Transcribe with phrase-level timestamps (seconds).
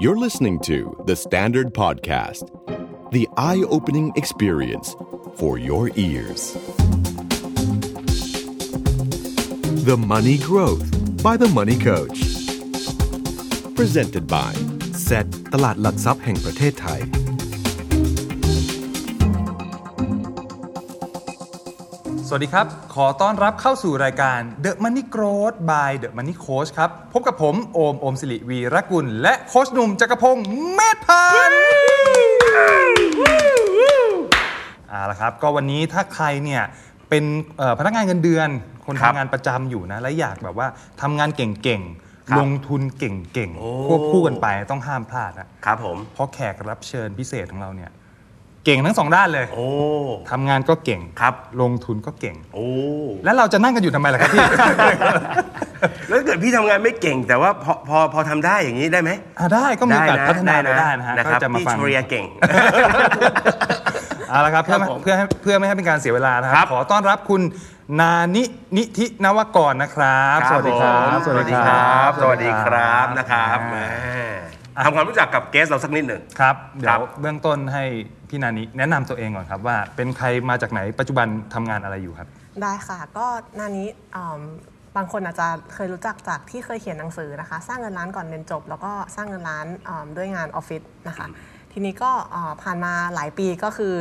[0.00, 2.50] You're listening to The Standard Podcast,
[3.12, 4.96] the eye opening experience
[5.36, 6.54] for your ears.
[9.84, 12.18] The Money Growth by The Money Coach.
[13.76, 14.52] Presented by
[15.04, 17.00] เซตตลาดหลักทรัพย์แห่งประเทศไทย
[22.37, 31.61] วัสดีครับ ขอต้อนรับเข้าสู่รายการ The Money Growth by The Money Coach ครับ พบกับผม โอม โอมสิริวีรกุล และโคชหนุ่มจักรพงศ์เมธพันธ์
[34.89, 36.63] เอาละครับ ก็วันนี้ถ้าใครเนี่ย
[37.09, 37.23] เป็น
[37.57, 38.49] เอ่อพนักงานเงินเดือน
[38.85, 40.67] คนครับทำงานประจำอยู่นะ และอยากแบบว่า
[41.01, 41.51] ทำงานเก่ง
[42.29, 47.91] ครับๆลงทุนเก่งโอ้ๆควบคู่กันไปต้องห้ามพลาดนะครับผมเพราะแขกรับเชิญพิเศษของเราเนี่ย
[48.65, 49.67] เก่งทั้งสองด้านเลยโอ้
[50.31, 52.67] ทำงานก็เก่งครับ ลงทุนก็เก่ง โอ้
[53.25, 54.41] แล้วเราจะนั่งกันอยู่ทำไมล่ะครับพี่
[56.09, 62.25] แล้วถ้าเกิดพี่ทำงานไม่เก่ง แต่ว่าพอพอพอทำได้อย่างนี้ได้ไหมอะได้ก็มีโอกาสพัฒนาไปได้นะฮะนะก็ครับจะมาพี่ฟังชเรียเก่ง
[64.29, 67.41] เอาละครับเพื่อครับผมเพื่อให้เพื่อไม่ให้เป็นการเสียเวลานะคครัรับบขอต้อนรับคุณ
[67.99, 68.43] นานิ
[68.77, 73.75] นิธินวกรนะครับ สวัสดีครับ ผมสวัสดีครับ สวัสดีครับนะครับอ่าแหม
[74.83, 77.83] ทำความรู้จักกับเกสเราสักนิดหนึ่ง ครับเดี๋ครัยวบเบื้องต้นให้
[78.29, 82.27] พี่นานิแนะนำตัวเองก่อนครับว่าเป็นใครมาจากไหนปัจจุบันทำงานอะไรอยู่ครับ
[82.61, 84.41] ได้ค่ะ ก็หนานี้อืม
[84.95, 91.27] บางคนอาจจะเคยรู้จักจากที่เคยเขียนหนังสือนะคะ สร้างเงินล้านก่อนเรียนจบ แล้วก็สร้างเงินล้านอืมด้วยงานออฟฟิศนะคะ
[91.71, 93.93] ทีนี้ก็อ่าผ่านมาหลายปีก็คือ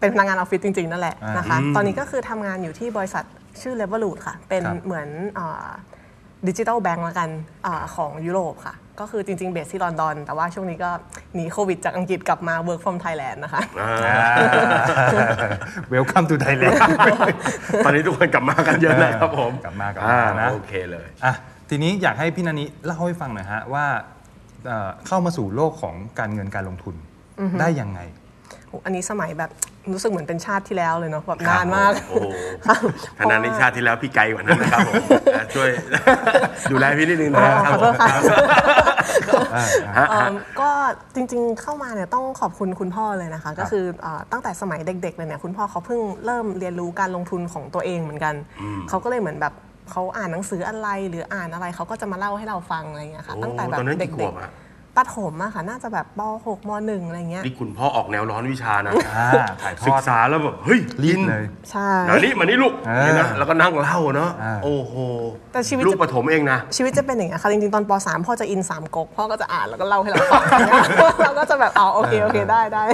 [0.00, 3.24] เป็นพนักงานออฟฟิศจริง ๆ นั่นแหละนะคะ ตอนนี้ก็คือทำงานอยู่ที่บริษัท
[3.60, 5.08] ชื่อ Revolut ค่ะ เป็นครับ เหมือน
[6.48, 7.28] digital bank ละกัน
[7.66, 10.90] อาของยุโรปค่ะ ก็คือจริงๆ base ที่ลอนดอน แต่ว่าช่วงนี้ก็
[11.34, 13.62] หนีโควิดจากอังกฤษกลับมา work from Thailand นะคะ
[15.88, 16.80] เวลคัมทูไทยแลนด์
[17.84, 21.34] ตอนนี้ทุกคนกลับมากันเยอะนะครับผมกลับมากลับมานะอ่โอเคเลยอะ
[21.70, 23.86] ทีนี้อยากให้พี่นานิเล่าให้ฟังหน่อยฮะว่า
[24.66, 26.94] เอ่อเข้ามาสู่โลกของการเงินการลงทุน
[27.60, 28.00] ได้ยังไง
[28.68, 29.50] โหอันนี้สมัยแบบ
[29.92, 32.26] รู้สึกเหมือนเป็นชาติที่แล้วเลยเนาะแบบนานมากโอ้โห
[33.18, 34.94] ธนานิชาติที่แล้วพี่ไกลกว่านั้นนะครับผม
[35.36, 35.68] อะช่วย
[36.70, 38.22] ดูแลพี่นิดนึงนะอ๋อครัขบอโทษค่ะฮะ
[39.30, 39.62] เอิ่
[39.96, 40.70] ฮะมก็
[41.14, 48.34] จริงๆเข้ามาเนี่ยต้องขอบคุณคุณพ่อเลยนะคะ ก็คือเอ่อตั้งแต่สมัยเด็กๆเลยเนี่ยคุณพ่อเขาเพิ่งเริ่มเรียนรู้การลงทุนของตัวเองเหมือนกัน
[48.88, 49.54] เขาก็เลยเหมือนแบบ
[49.90, 54.50] เขาอ่านหนังสืออะไรหรืออ่านอะไรเขาก็จะมาเล่าให้เราฟังอะไรอย่างเงี้ยค่ะโอ้ตั้งแต่แบบตอนนั้นกี่เด็กขวบอะ
[54.98, 59.28] ๆปฐมอะค่ะ น่าจะแบบป .6 ม .1 อะไรเงี้ย นี่คุณพ่อออกแนวร้อนวิชานะ อ่า
[59.62, 64.94] ถ่ายทศึอกดษาแล้วแบบเฮ้ยรีลิบนเลย ใช่มานี่มานี่ลูกอ่าเนี่ยนะแล้วก็นั่งเล่าเนาะอ่า โอ้โห
[65.52, 70.42] แต่ชีวิตลูกจะปฐมเองนะ ชีวิตจะเป็นอย่างเงี้ยค่ะ จริงๆ ตอนป .3 พ่อจะอินสามก๊กพ่อก็จะอ่านแล้วก็เล่าให้เราฟัง
[71.24, 72.84] เราก็จะแบบอ๋อโอเคโอเคได้ได้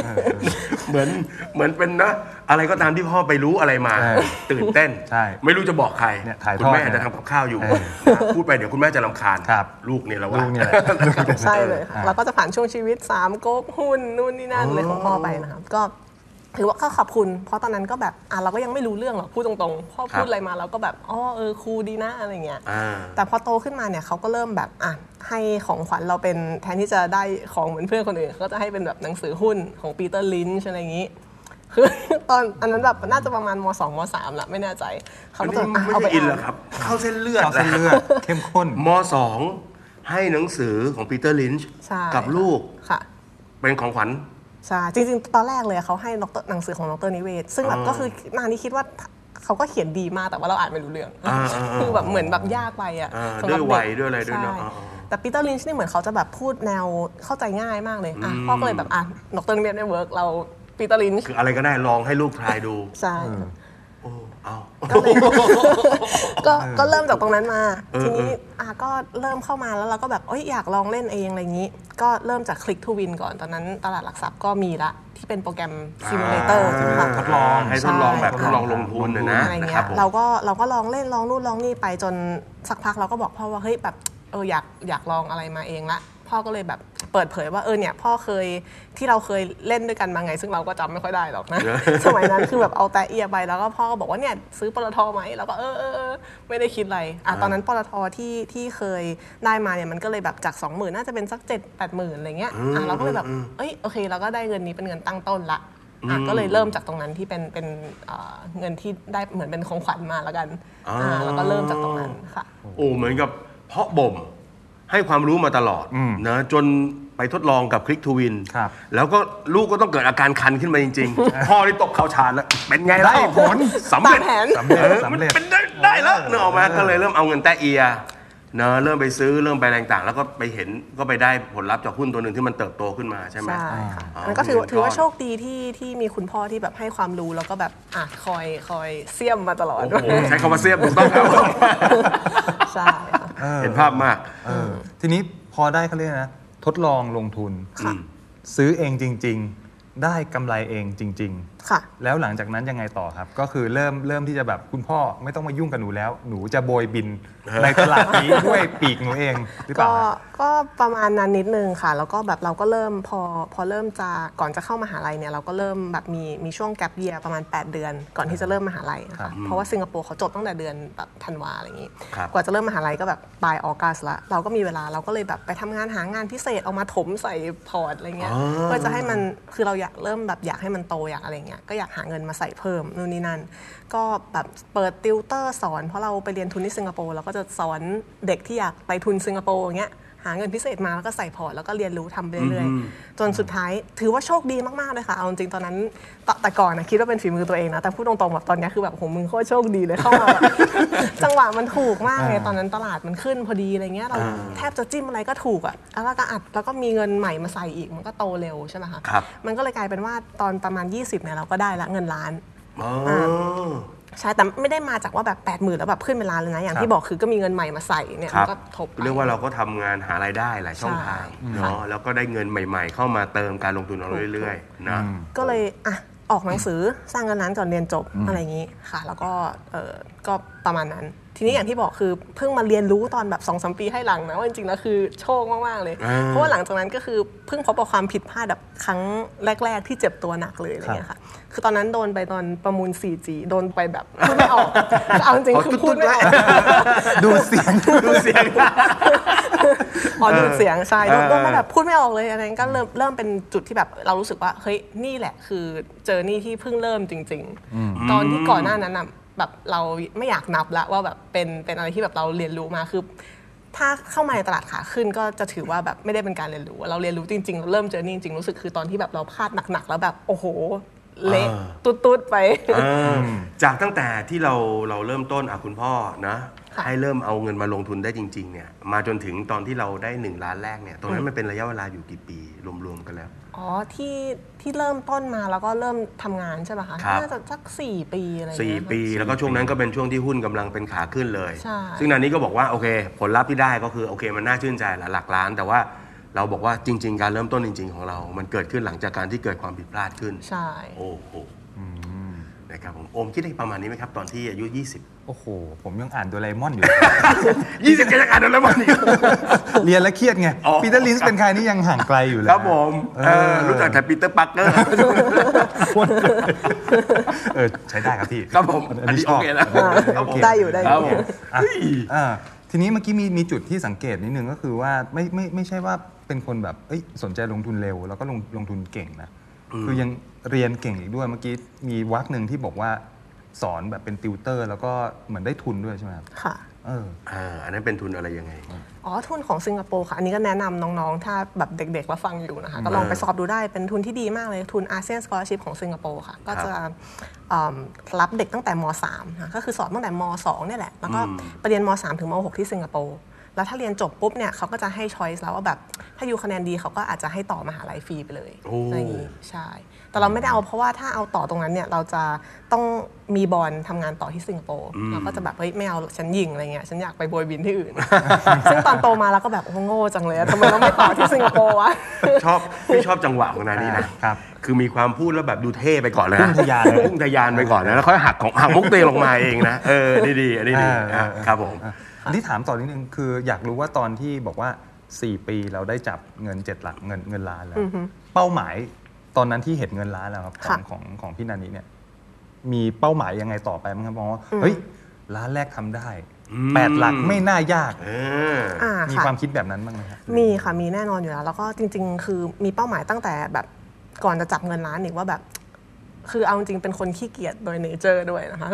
[0.88, 1.08] เหมือน
[1.54, 2.10] เหมือนเป็นนะ
[2.50, 4.14] อะไรก็ตามที่พ่อไปรู้อะไรมา ใช่
[4.50, 7.80] ตื่นเต้น ใช่ไม่รู้จะบอกใคร เนี่ยถ่ายทอดคุณแม่เนี่ยจะทำกับข้าวอยู่เออ
[8.36, 10.74] พูดไปเดี๋ยวคุณแม่จะรำคาญ ครับลูกเนี่ยเราว่า ลูกเนี่ยแหละ
[11.46, 15.82] ใช่เลยค่ะ อ่า เราก็จะผ่านช่วงชีวิต 3ก๊กหุ้นนู่นนี่นั่นเลยของพ่อไปนะครับ ก็
[16.58, 24.92] ถือว่าก็ขอบคุณ เพราะตอนนั้นก็แบบอะเราก็ยังไม่รู้เรื่องหรอกพูดตรงๆพ่อพูดอะไรมาเราก็แบบอ๋อเออครูดีนะอะไรเงี้ย อ่า แต่พอโตขึ้นมาเนี่ยเขาก็เริ่มแบบอะ
[25.28, 27.22] ให้ของขวัญเราเป็นแทนที่จะได้
[27.54, 31.06] ของเหมือนเพื่อนคนอื่นเขาก็จะให้เป็นแบบหนังสือหุ้นของปีเตอร์ลินช์อะไรอย่างนี้
[31.74, 31.86] คือ
[32.30, 34.84] ตอนอันนั้นแบบน่าจะประมาณมสองมสามละไม่แน่ใจ
[35.34, 39.38] เขาอันก็นี้จะอะไม่เอาไปใช่อินอ่าเหรอนครับ เข้าเส้นเลือดเข้าเส้นเลือดเข้มข้น มสอง
[40.10, 42.98] ให้หนังสือของปีเตอร์ลินช์ใช่กับลูกค่ะ
[43.60, 44.08] เป็นของขวัญ
[44.68, 48.84] ใช่จริงๆ ตอนแรกเลยเขาให้ดรหนังสือของดรนิเวศน์ซึ่งแบบอ๋อก็คือนานี่คิดว่า
[49.44, 56.86] เขาก็เขียนดีมากแต่ว่าเราอ่านไม่รู้เรื่อง อ่าอ่าอ่าคือแบบเหมือนแบบยากไปอะอ่าสำหรับด้วยวัยเกด้วยอะไรด้วยเนอะใช่อ่าอ่าแต่ปีเตอร์ลินช์นี่เหมือนเขาจะแบบพูดแนว
[57.24, 59.02] เข้าใจง่ายมากเลยอะพ่อก็เลยแบบอะ
[59.36, 60.26] ดรนิเวศน์ไม่ work เรา
[60.78, 63.16] ปีเตอร์ลินช์คืออะไรก็ได้ลองให้ลูกทายดูใช่
[64.02, 64.10] โอ้
[64.44, 64.56] เอา
[64.90, 65.14] ก็เลย
[66.46, 67.62] ก็ก็เริ่มจากตรงนั้นมา
[67.92, 68.30] เออทีนี้
[68.60, 68.90] อะก็
[69.20, 71.68] เริ่มเข้ามาแล้วเราก็แบบเอ้ยอยากลองเล่นเองอะไรอย่างนี้
[72.02, 75.72] ก็เริ่มจาก Click to Win ก่อน ตอนนั้นตลาดหลักทรัพย์ก็มีละ ที่เป็นโปรแกรม
[76.08, 76.68] simulator
[76.98, 82.14] อ่าทดลองให้ทดลองแบบใช่ทดลองลงทุนนะนะอะไรนะเงี้ยครับผมเราก็เราก็ลองเล่นลองนู่นลองนี่ไปจน
[82.68, 83.96] สักพักเราก็บอกพ่อว่าเฮ้ยแบบ
[84.32, 85.98] เอออยากอยากลองอะไรมาเองละ
[86.28, 86.80] พ่อก็เลยแบบ
[87.14, 88.46] เปิดเผยว่าเออเนี่ยพ่อเคย
[88.96, 91.60] ที่เราเคยเล่นด้วยกันมาไง ซึ่งเราก็จำไม่ค่อยได้หรอกนะ
[92.04, 96.12] สมัยนั้นคือแบบเอาแต่เอียไปแล้วก็พ่อก็บอกว่าเนี่ยซื้อปตทไหมแล้วก็เออเออเออ
[96.48, 99.02] ไม่ได้คิดอะไรอะตอนนั้นปตทที่ที่เคย
[99.44, 101.50] ได้มาเนี่ยมันก็เลยแบบจาก 2 0,000 น่าจะเป็นสัก7 8
[101.80, 103.26] 0 0 0 0อะไรเงี้ยอะเราก็เลยแบบ
[103.58, 105.60] เอ้ยโอเคเราก็ได้เงินนี้เป็นเงินตั้งต้นละ
[106.10, 107.66] อะก็เลยเริ่มจากตรงนั้นที่เป็นเป็น
[108.06, 110.48] เอ่อเงินที่ได้เหมือนเป็นของขวัญมาแล้วกัน
[110.88, 112.44] อ่าแล้วก็เริ่มจากตรงนั้นค่ะ
[112.76, 113.30] โอ้เหมือนกับ
[113.68, 114.14] เพาะบ่ม
[114.90, 115.84] ให้ความรู้มาตลอด
[116.28, 116.64] นะจน
[117.16, 119.18] ไปทดลองกับคลิกทูวินครับแล้วก็
[119.54, 123.56] ลูกก็ต้องเกิดอาการคันขึ้นมาจริง ๆ พ่อที่ตกเข่าชานแล้ว เป็นไงล่ะได้ผล
[123.92, 127.82] สำเร็จตามแผนสำเร็จเออสำมันเร็จเป็นได้ได้แล้วเนกออกมาก็เลยเริ่มเอาเงินแต้เอีย
[128.56, 141.24] เนอะเริ่มไปซื้อเริ่มไปอะไรต่างๆแล้วก็ไปเห็นก็ไปได้ผลลัพธ์จากหุ้นตัวหนึ่งที่มันเติบโตขึ้นมาใช่ไหมใช่ค่ะอ๋อมันก็ถือว่าเงินก้อนถือว่าโชคดีที่ที่มีคุณพ่อที่แบบให้ความรู้แล้วก็แบบอะคอยคอยเสี่ยมมาตลอดโอ้โหใช้คำว่าเสียบถูกต้องครับ
[142.74, 142.86] ใช่
[143.20, 143.23] ค่ะ
[143.62, 144.70] เห็นภาพมากเออ
[145.00, 145.20] ทีนี้
[145.54, 146.30] พอได้เขาเรียกนะ
[146.64, 147.98] ทดลองลงทุนอืม
[148.56, 149.38] ซื้อเองจริง
[149.70, 151.32] ๆ ได้กำไรเองจริง
[151.70, 157.08] ค่ะๆแล้วหลังจากนั้นยังไงต่อครับ ก็คือเริ่มเริ่มที่จะแบบคุณพ่อไม่ต้องมายุ่งกับหนูแล้ว หนูจะโบยบิน
[157.62, 159.34] ในตลาดนี้ด้วยปีกหนูเอง
[159.66, 160.48] หรือเปล่าก็ฮะก็
[160.80, 163.20] ประมาณนั้นนิดนึงค่ะ แล้วก็แบบเราก็เริ่มพอ
[163.54, 164.08] พอเริ่มจะ
[164.40, 177.34] ก่อนจะเข้ามหาลัยเนี่ยเราก็เริ่มแบบมีมีช่วงแกลบเยียประมาณ 8 เดือน ก่อนที่จะเริ่มมหาลัยนะคะครับเพราะว่าสิงคโปร์เขาจบตั้งแต่เดือนแบบธันวาอะไรอย่างนี้ครับกว่าจะเริ่มมหาลัยก็แบบปลาย August ละเราก็มีเวลาเราก็เลยแบบไปทำงานหางานพิเศษเอามาถมใส่
[177.68, 179.18] พอร์ตอะไรเงี้ยอ๋อเพื่อจะให้มัน
[179.54, 183.40] คือเราอยากเริ่มแบบอยากให้มันโตอยากอะไรเงี้ยก็อยากหาเงินมาใส่เพิ่มนู่นนี่นั่น
[183.94, 184.02] ก็
[184.32, 187.80] แบบเปิดติวเตอร์สอนเพราะเราไปเรียนทุนที่สิงคโปร์เราก็จะสอน
[188.26, 189.92] เด็กที่อยากไปทุนสิงคโปร์อย่างเงี้ย
[190.24, 195.76] หาเงินพิเศษมาแล้วก็ใส่พอร์ตแล้วก็เรียนรู้ทำไปเรื่อยๆ จนสุดท้ายถือว่าโชคดีมากๆเลยค่ะเอาจริงๆตอนนั้น
[196.26, 200.42] ตแต่ก่อนนะคิดว่าเป็นฝีมือตัวเองนะแต่พูดตรงๆแบบตอนเนี้ยคือแบบโหมึงโคตรโชคดีเลยเข้ามาแบบ
[201.22, 204.18] จังหวะมันถูกมากเลยตอนนั้นตลาดมันขึ้นพอดีอะไรเงี้ยเรา
[204.56, 212.32] แทบจะจิ้มอะไรก็ถูกอะแล้วก็อัดแล้วก็มีเงินใหม่มาใส่อีกมันก็โตเร็วใช่ไหมคะครับ มันก็เลยกลายเป็นว่าตอนประมาณ 20เนี่ยเราก็ได้ละเงินล้าน
[212.80, 212.90] อ๋อ
[214.20, 225.00] ใช่ แต่ไม่ได้มาจากว่าแบบ8ปดหมื่นแล้วแบบขึ้นเป็นล้านเลยนะ อย่างที่บอกคือก็มีเงินใหม่มาใส่เนี่ยครับมันก็ทบไป เรียกว่าเราก็ทำงานหารายได้หลายช่องทางใช่ เนาะแล้วก็ได้เงินใหม่ ๆ เข้ามาเติมการลงทุนของเราเรื่อยๆนะ
[225.36, 225.96] ก็เลยอะ
[226.32, 226.80] ออกหนังสือ
[227.12, 229.30] สร้างเงินล้านก่อนเรียนจบอะไรอย่างนี้ค่ะ แล้วก็
[229.72, 229.92] เออ
[230.26, 230.32] ก็
[230.66, 231.04] ประมาณนั้น
[231.36, 239.00] ทีนี้อย่างที่บอกคือเพิ่งมาเรียนรู้ตอนแบบสองสมปีให้หลังนะว่าจริงๆแล้วคือโชคมากๆเลยอ่าเพราะว่าหลังจากนั้นก็คือเพิ่งพบกับความผิดพลาดแบบครั้ง
[239.64, 241.18] แรก ๆ ที่เจ็บตัวหนักเลยอะไรเงี้ยค่ะ
[241.52, 244.68] คือตอนนั้นโดนไปตอนประมูล 4G โดนไปแบบพูดไม่ออก
[245.24, 246.22] เอาจริงๆคือพูดไม่ออก
[247.24, 247.72] ดูเสียง
[248.04, 248.44] ดูเสียง
[250.20, 255.64] อ๋อดูดเสียงใช่โดนเออโดนไม่แบบพูดไม่ออกเลยอะไรนั้นก็เริ่มเริ่มเป็นจุดที่แบบเรารู้สึกว่าเฮ้ยนี่แหละคือ
[256.06, 257.42] เจอนี่ที่เพิ่งเริ่มจริง
[257.76, 259.06] ๆ ตอนที่ก่อนหน้านั้นน่ะ
[259.38, 259.80] แบบเรา
[260.18, 263.02] ไม่อยากนับละว่าแบบเป็นเป็นอะไรที่แบบเราเรียนรู้มาคือ
[263.76, 270.44] ถ้าเข้ามาในตลาดขาขึ้นก็จะถือว่าแบบไม่ได้เป็นการเรียนรู้ เราเรียนรู้จริงๆเราเริ่มเจอนี่จริงๆรู้สึกคือตอนที่แบบเราพลาดหนักๆแล้วแบบโอ้โห
[271.28, 272.36] เละอ่าตุ๊ดๆไป
[272.76, 272.80] เอ
[273.14, 273.16] อ
[273.62, 274.54] จากตั้งแต่ที่เรา
[274.88, 275.92] เราเริ่มต้นอะคุณพ่อ
[276.28, 276.36] นะ
[276.76, 282.38] ค่ะให้เริ่มเอาเงินมาลงทุนได้จริง ๆ เนี่ย มาจนถึงตอนที่เราได้หนึ่งล้านแรกเนี่ยตรงนั้นมันเป็นระยะเวลาอยู่กี่ปี
[282.86, 284.16] รวมๆกันแล้ว อ๋อที่
[284.60, 292.86] ที่เริ่มต้นมาแล้วก็เริ่มทำงานใช่ไหมคะครับน่าจะสักสี่ปีอะไรอย่างสี่เงี้ยค่ะปี แล้วก็ช่วงนั้นก็เป็นช่วงที่หุ้นกำลังเป็นขาขึ้นเลยใช่ซึ่งนันนี้ก็บอกว่าโอเค
[293.20, 295.78] ผลลัพธ์ที่ได้ก็คือโอเคมันน่าชื่นใจแหละหลักล้านแต่ว่า
[296.36, 301.32] เราบอกว่าจริง ๆ การเริ่มต้นจริง ๆ ของเรา มันเกิดขึ้นหลังจากการที่เกิดความผิดพลาดขึ้น ใช่ โอ้โห
[302.70, 304.64] นะครับผมโอมคิดได้ประมาณนี้ไหมครับ ตอนที่อายุ
[304.96, 305.44] 20 โอ้โห
[305.82, 306.84] ผมยังอ่านโดราเอมอนอยู่
[308.04, 308.88] 20ก็ยังอ่านแล้วมันอีก
[309.84, 314.74] เรียนแล้วเครียดไงอ๋อปีเตอร์ลินช์เป็นใครนี่ยังห่างไกลอยู่เลยครับผมเอเอออรู้จักแต่ปีเตอร์ปาร์คเกอร์
[317.54, 321.18] เออใช้ได้ครับพี่ ครับผม อันนี้ชอบอันนี้โอเคนะเอออันนี้โอเคได้อยู่ได้อยู่ครับผม
[321.54, 321.60] อะ
[322.14, 322.24] อ่า
[322.70, 325.94] ทีนี้เมื่อกี้มีมีจุดที่สังเกตนิดนึงก็คือว่าไม่ไม่ไม่ใช่ว่า
[326.26, 329.30] เป็นคนแบบเอ้ยสนใจลงทุนเร็ว แล้วก็ลงลงทุนเก่งนะ
[329.84, 330.08] คือยัง
[330.50, 331.54] เรียนเก่งอีกด้วยเมื่อกี้
[331.88, 332.90] มีวรรคหนึ่งที่บอกว่า
[333.62, 334.92] สอนแบบเป็นติวเตอร์ แล้วก็
[335.28, 336.54] เหมือนได้ทุนด้วยใช่ไหมครับค่ะ
[336.86, 338.52] เอออ่าอันนั้นเป็นทุนอะไรยังไง
[339.06, 346.72] อ๋อ ทุนของสิงคโปร์ค่ะ อันนี้ก็แนะนำน้องๆ ถ้าแบบเด็กๆมาฟังอยู่นะคะ ก็ลองไปสอบดูได้ เป็นทุนที่ดีมากเลย ทุนอาเซียน scholarship ของสิงคโปร์ค่ะ ก็จะ
[347.48, 347.74] เอิ่ม
[348.20, 351.20] รับเด็กตั้งแต่ม .3 นะก็คือสอนตั้งแต่ม 2 เนี่ยแหละ แล้วก็
[351.60, 353.16] ไปเรียนม .3 ถึงม .6 ที่สิงคโปร์
[353.56, 355.78] แล้วถ้าเรียนจบปุ๊บเนี่ยเขาก็จะให้ช้อยส์แล้วว่าแบบ
[356.16, 359.66] ถ้าอยู่คะแนนดีเขาก็อาจจะให้ต่อมหาลัยฟรีไปเลยโอ้อะไรอย่างงี้ใช่
[360.10, 362.22] แต่เราไม่ได้เอาเพราะว่าถ้าเอาต่อตรงนั้นเนี่ยเราจะ
[362.72, 362.82] ต้อง
[363.36, 367.92] มีบอลทำงานต่อที่สิงคโปร์เราก็จะแบบเฮ้ยไม่เอาฉันยิงอะไรเงี้ยฉันอยากไปโบยบินที่อื่น
[368.70, 371.90] ซึ่งตอนโตมาเราก็แบบโอ้โง่จังเลยอะทำไมเราไม่ต่อที่สิงคโปร์วะ
[372.44, 381.74] ชอบพี่ชอบจังหวะของนานี่นะครับคือมีความพูดแล้วแบบดูเท่ไปก่อนเลยนะพุ่งทะยานเลยพุ่งทะยานไปก่อนนะแล้วค่อยหักของหักมุกเตลงมาเองนะเออนี่ดีอันนี้ดีเออเอออะเออครับผม
[382.24, 384.70] อะอันที่ถามต่อนิดนึงคืออยากรู้ว่าตอนที่บอกว่า
[385.08, 387.78] 4 ปีเราได้จับเงิน 7 หลักเงินเงินล้านแล้ว
[388.34, 388.74] เป้าหมาย
[389.36, 391.86] ตอนนั้นที่เห็นเงินล้านแล้วครับของค่ะของของพี่นันนี้เนี่ย
[392.72, 394.74] มีเป้าหมายยังไงต่อไปมั้งครับมองว่าเฮ้ย
[395.36, 396.08] ล้านแรกทำได้
[396.74, 398.08] แปดหลักไม่น่ายากเอ
[398.56, 403.66] ออ่ามีค่ะความคิดแบบนั้นบ้างไหมครับ มีค่ะมีแน่นอนอยู่แล้ว แล้วก็จริง ๆ คือมีเป้าหมายตั้งแต่แบบ
[404.24, 405.40] ก่อนจะจับเงินล้านอีกว่าแบบ
[406.30, 408.70] คือเอาจริงๆเป็นคนขี้เกียจโดยเนเจอร์ด้วยนะคะ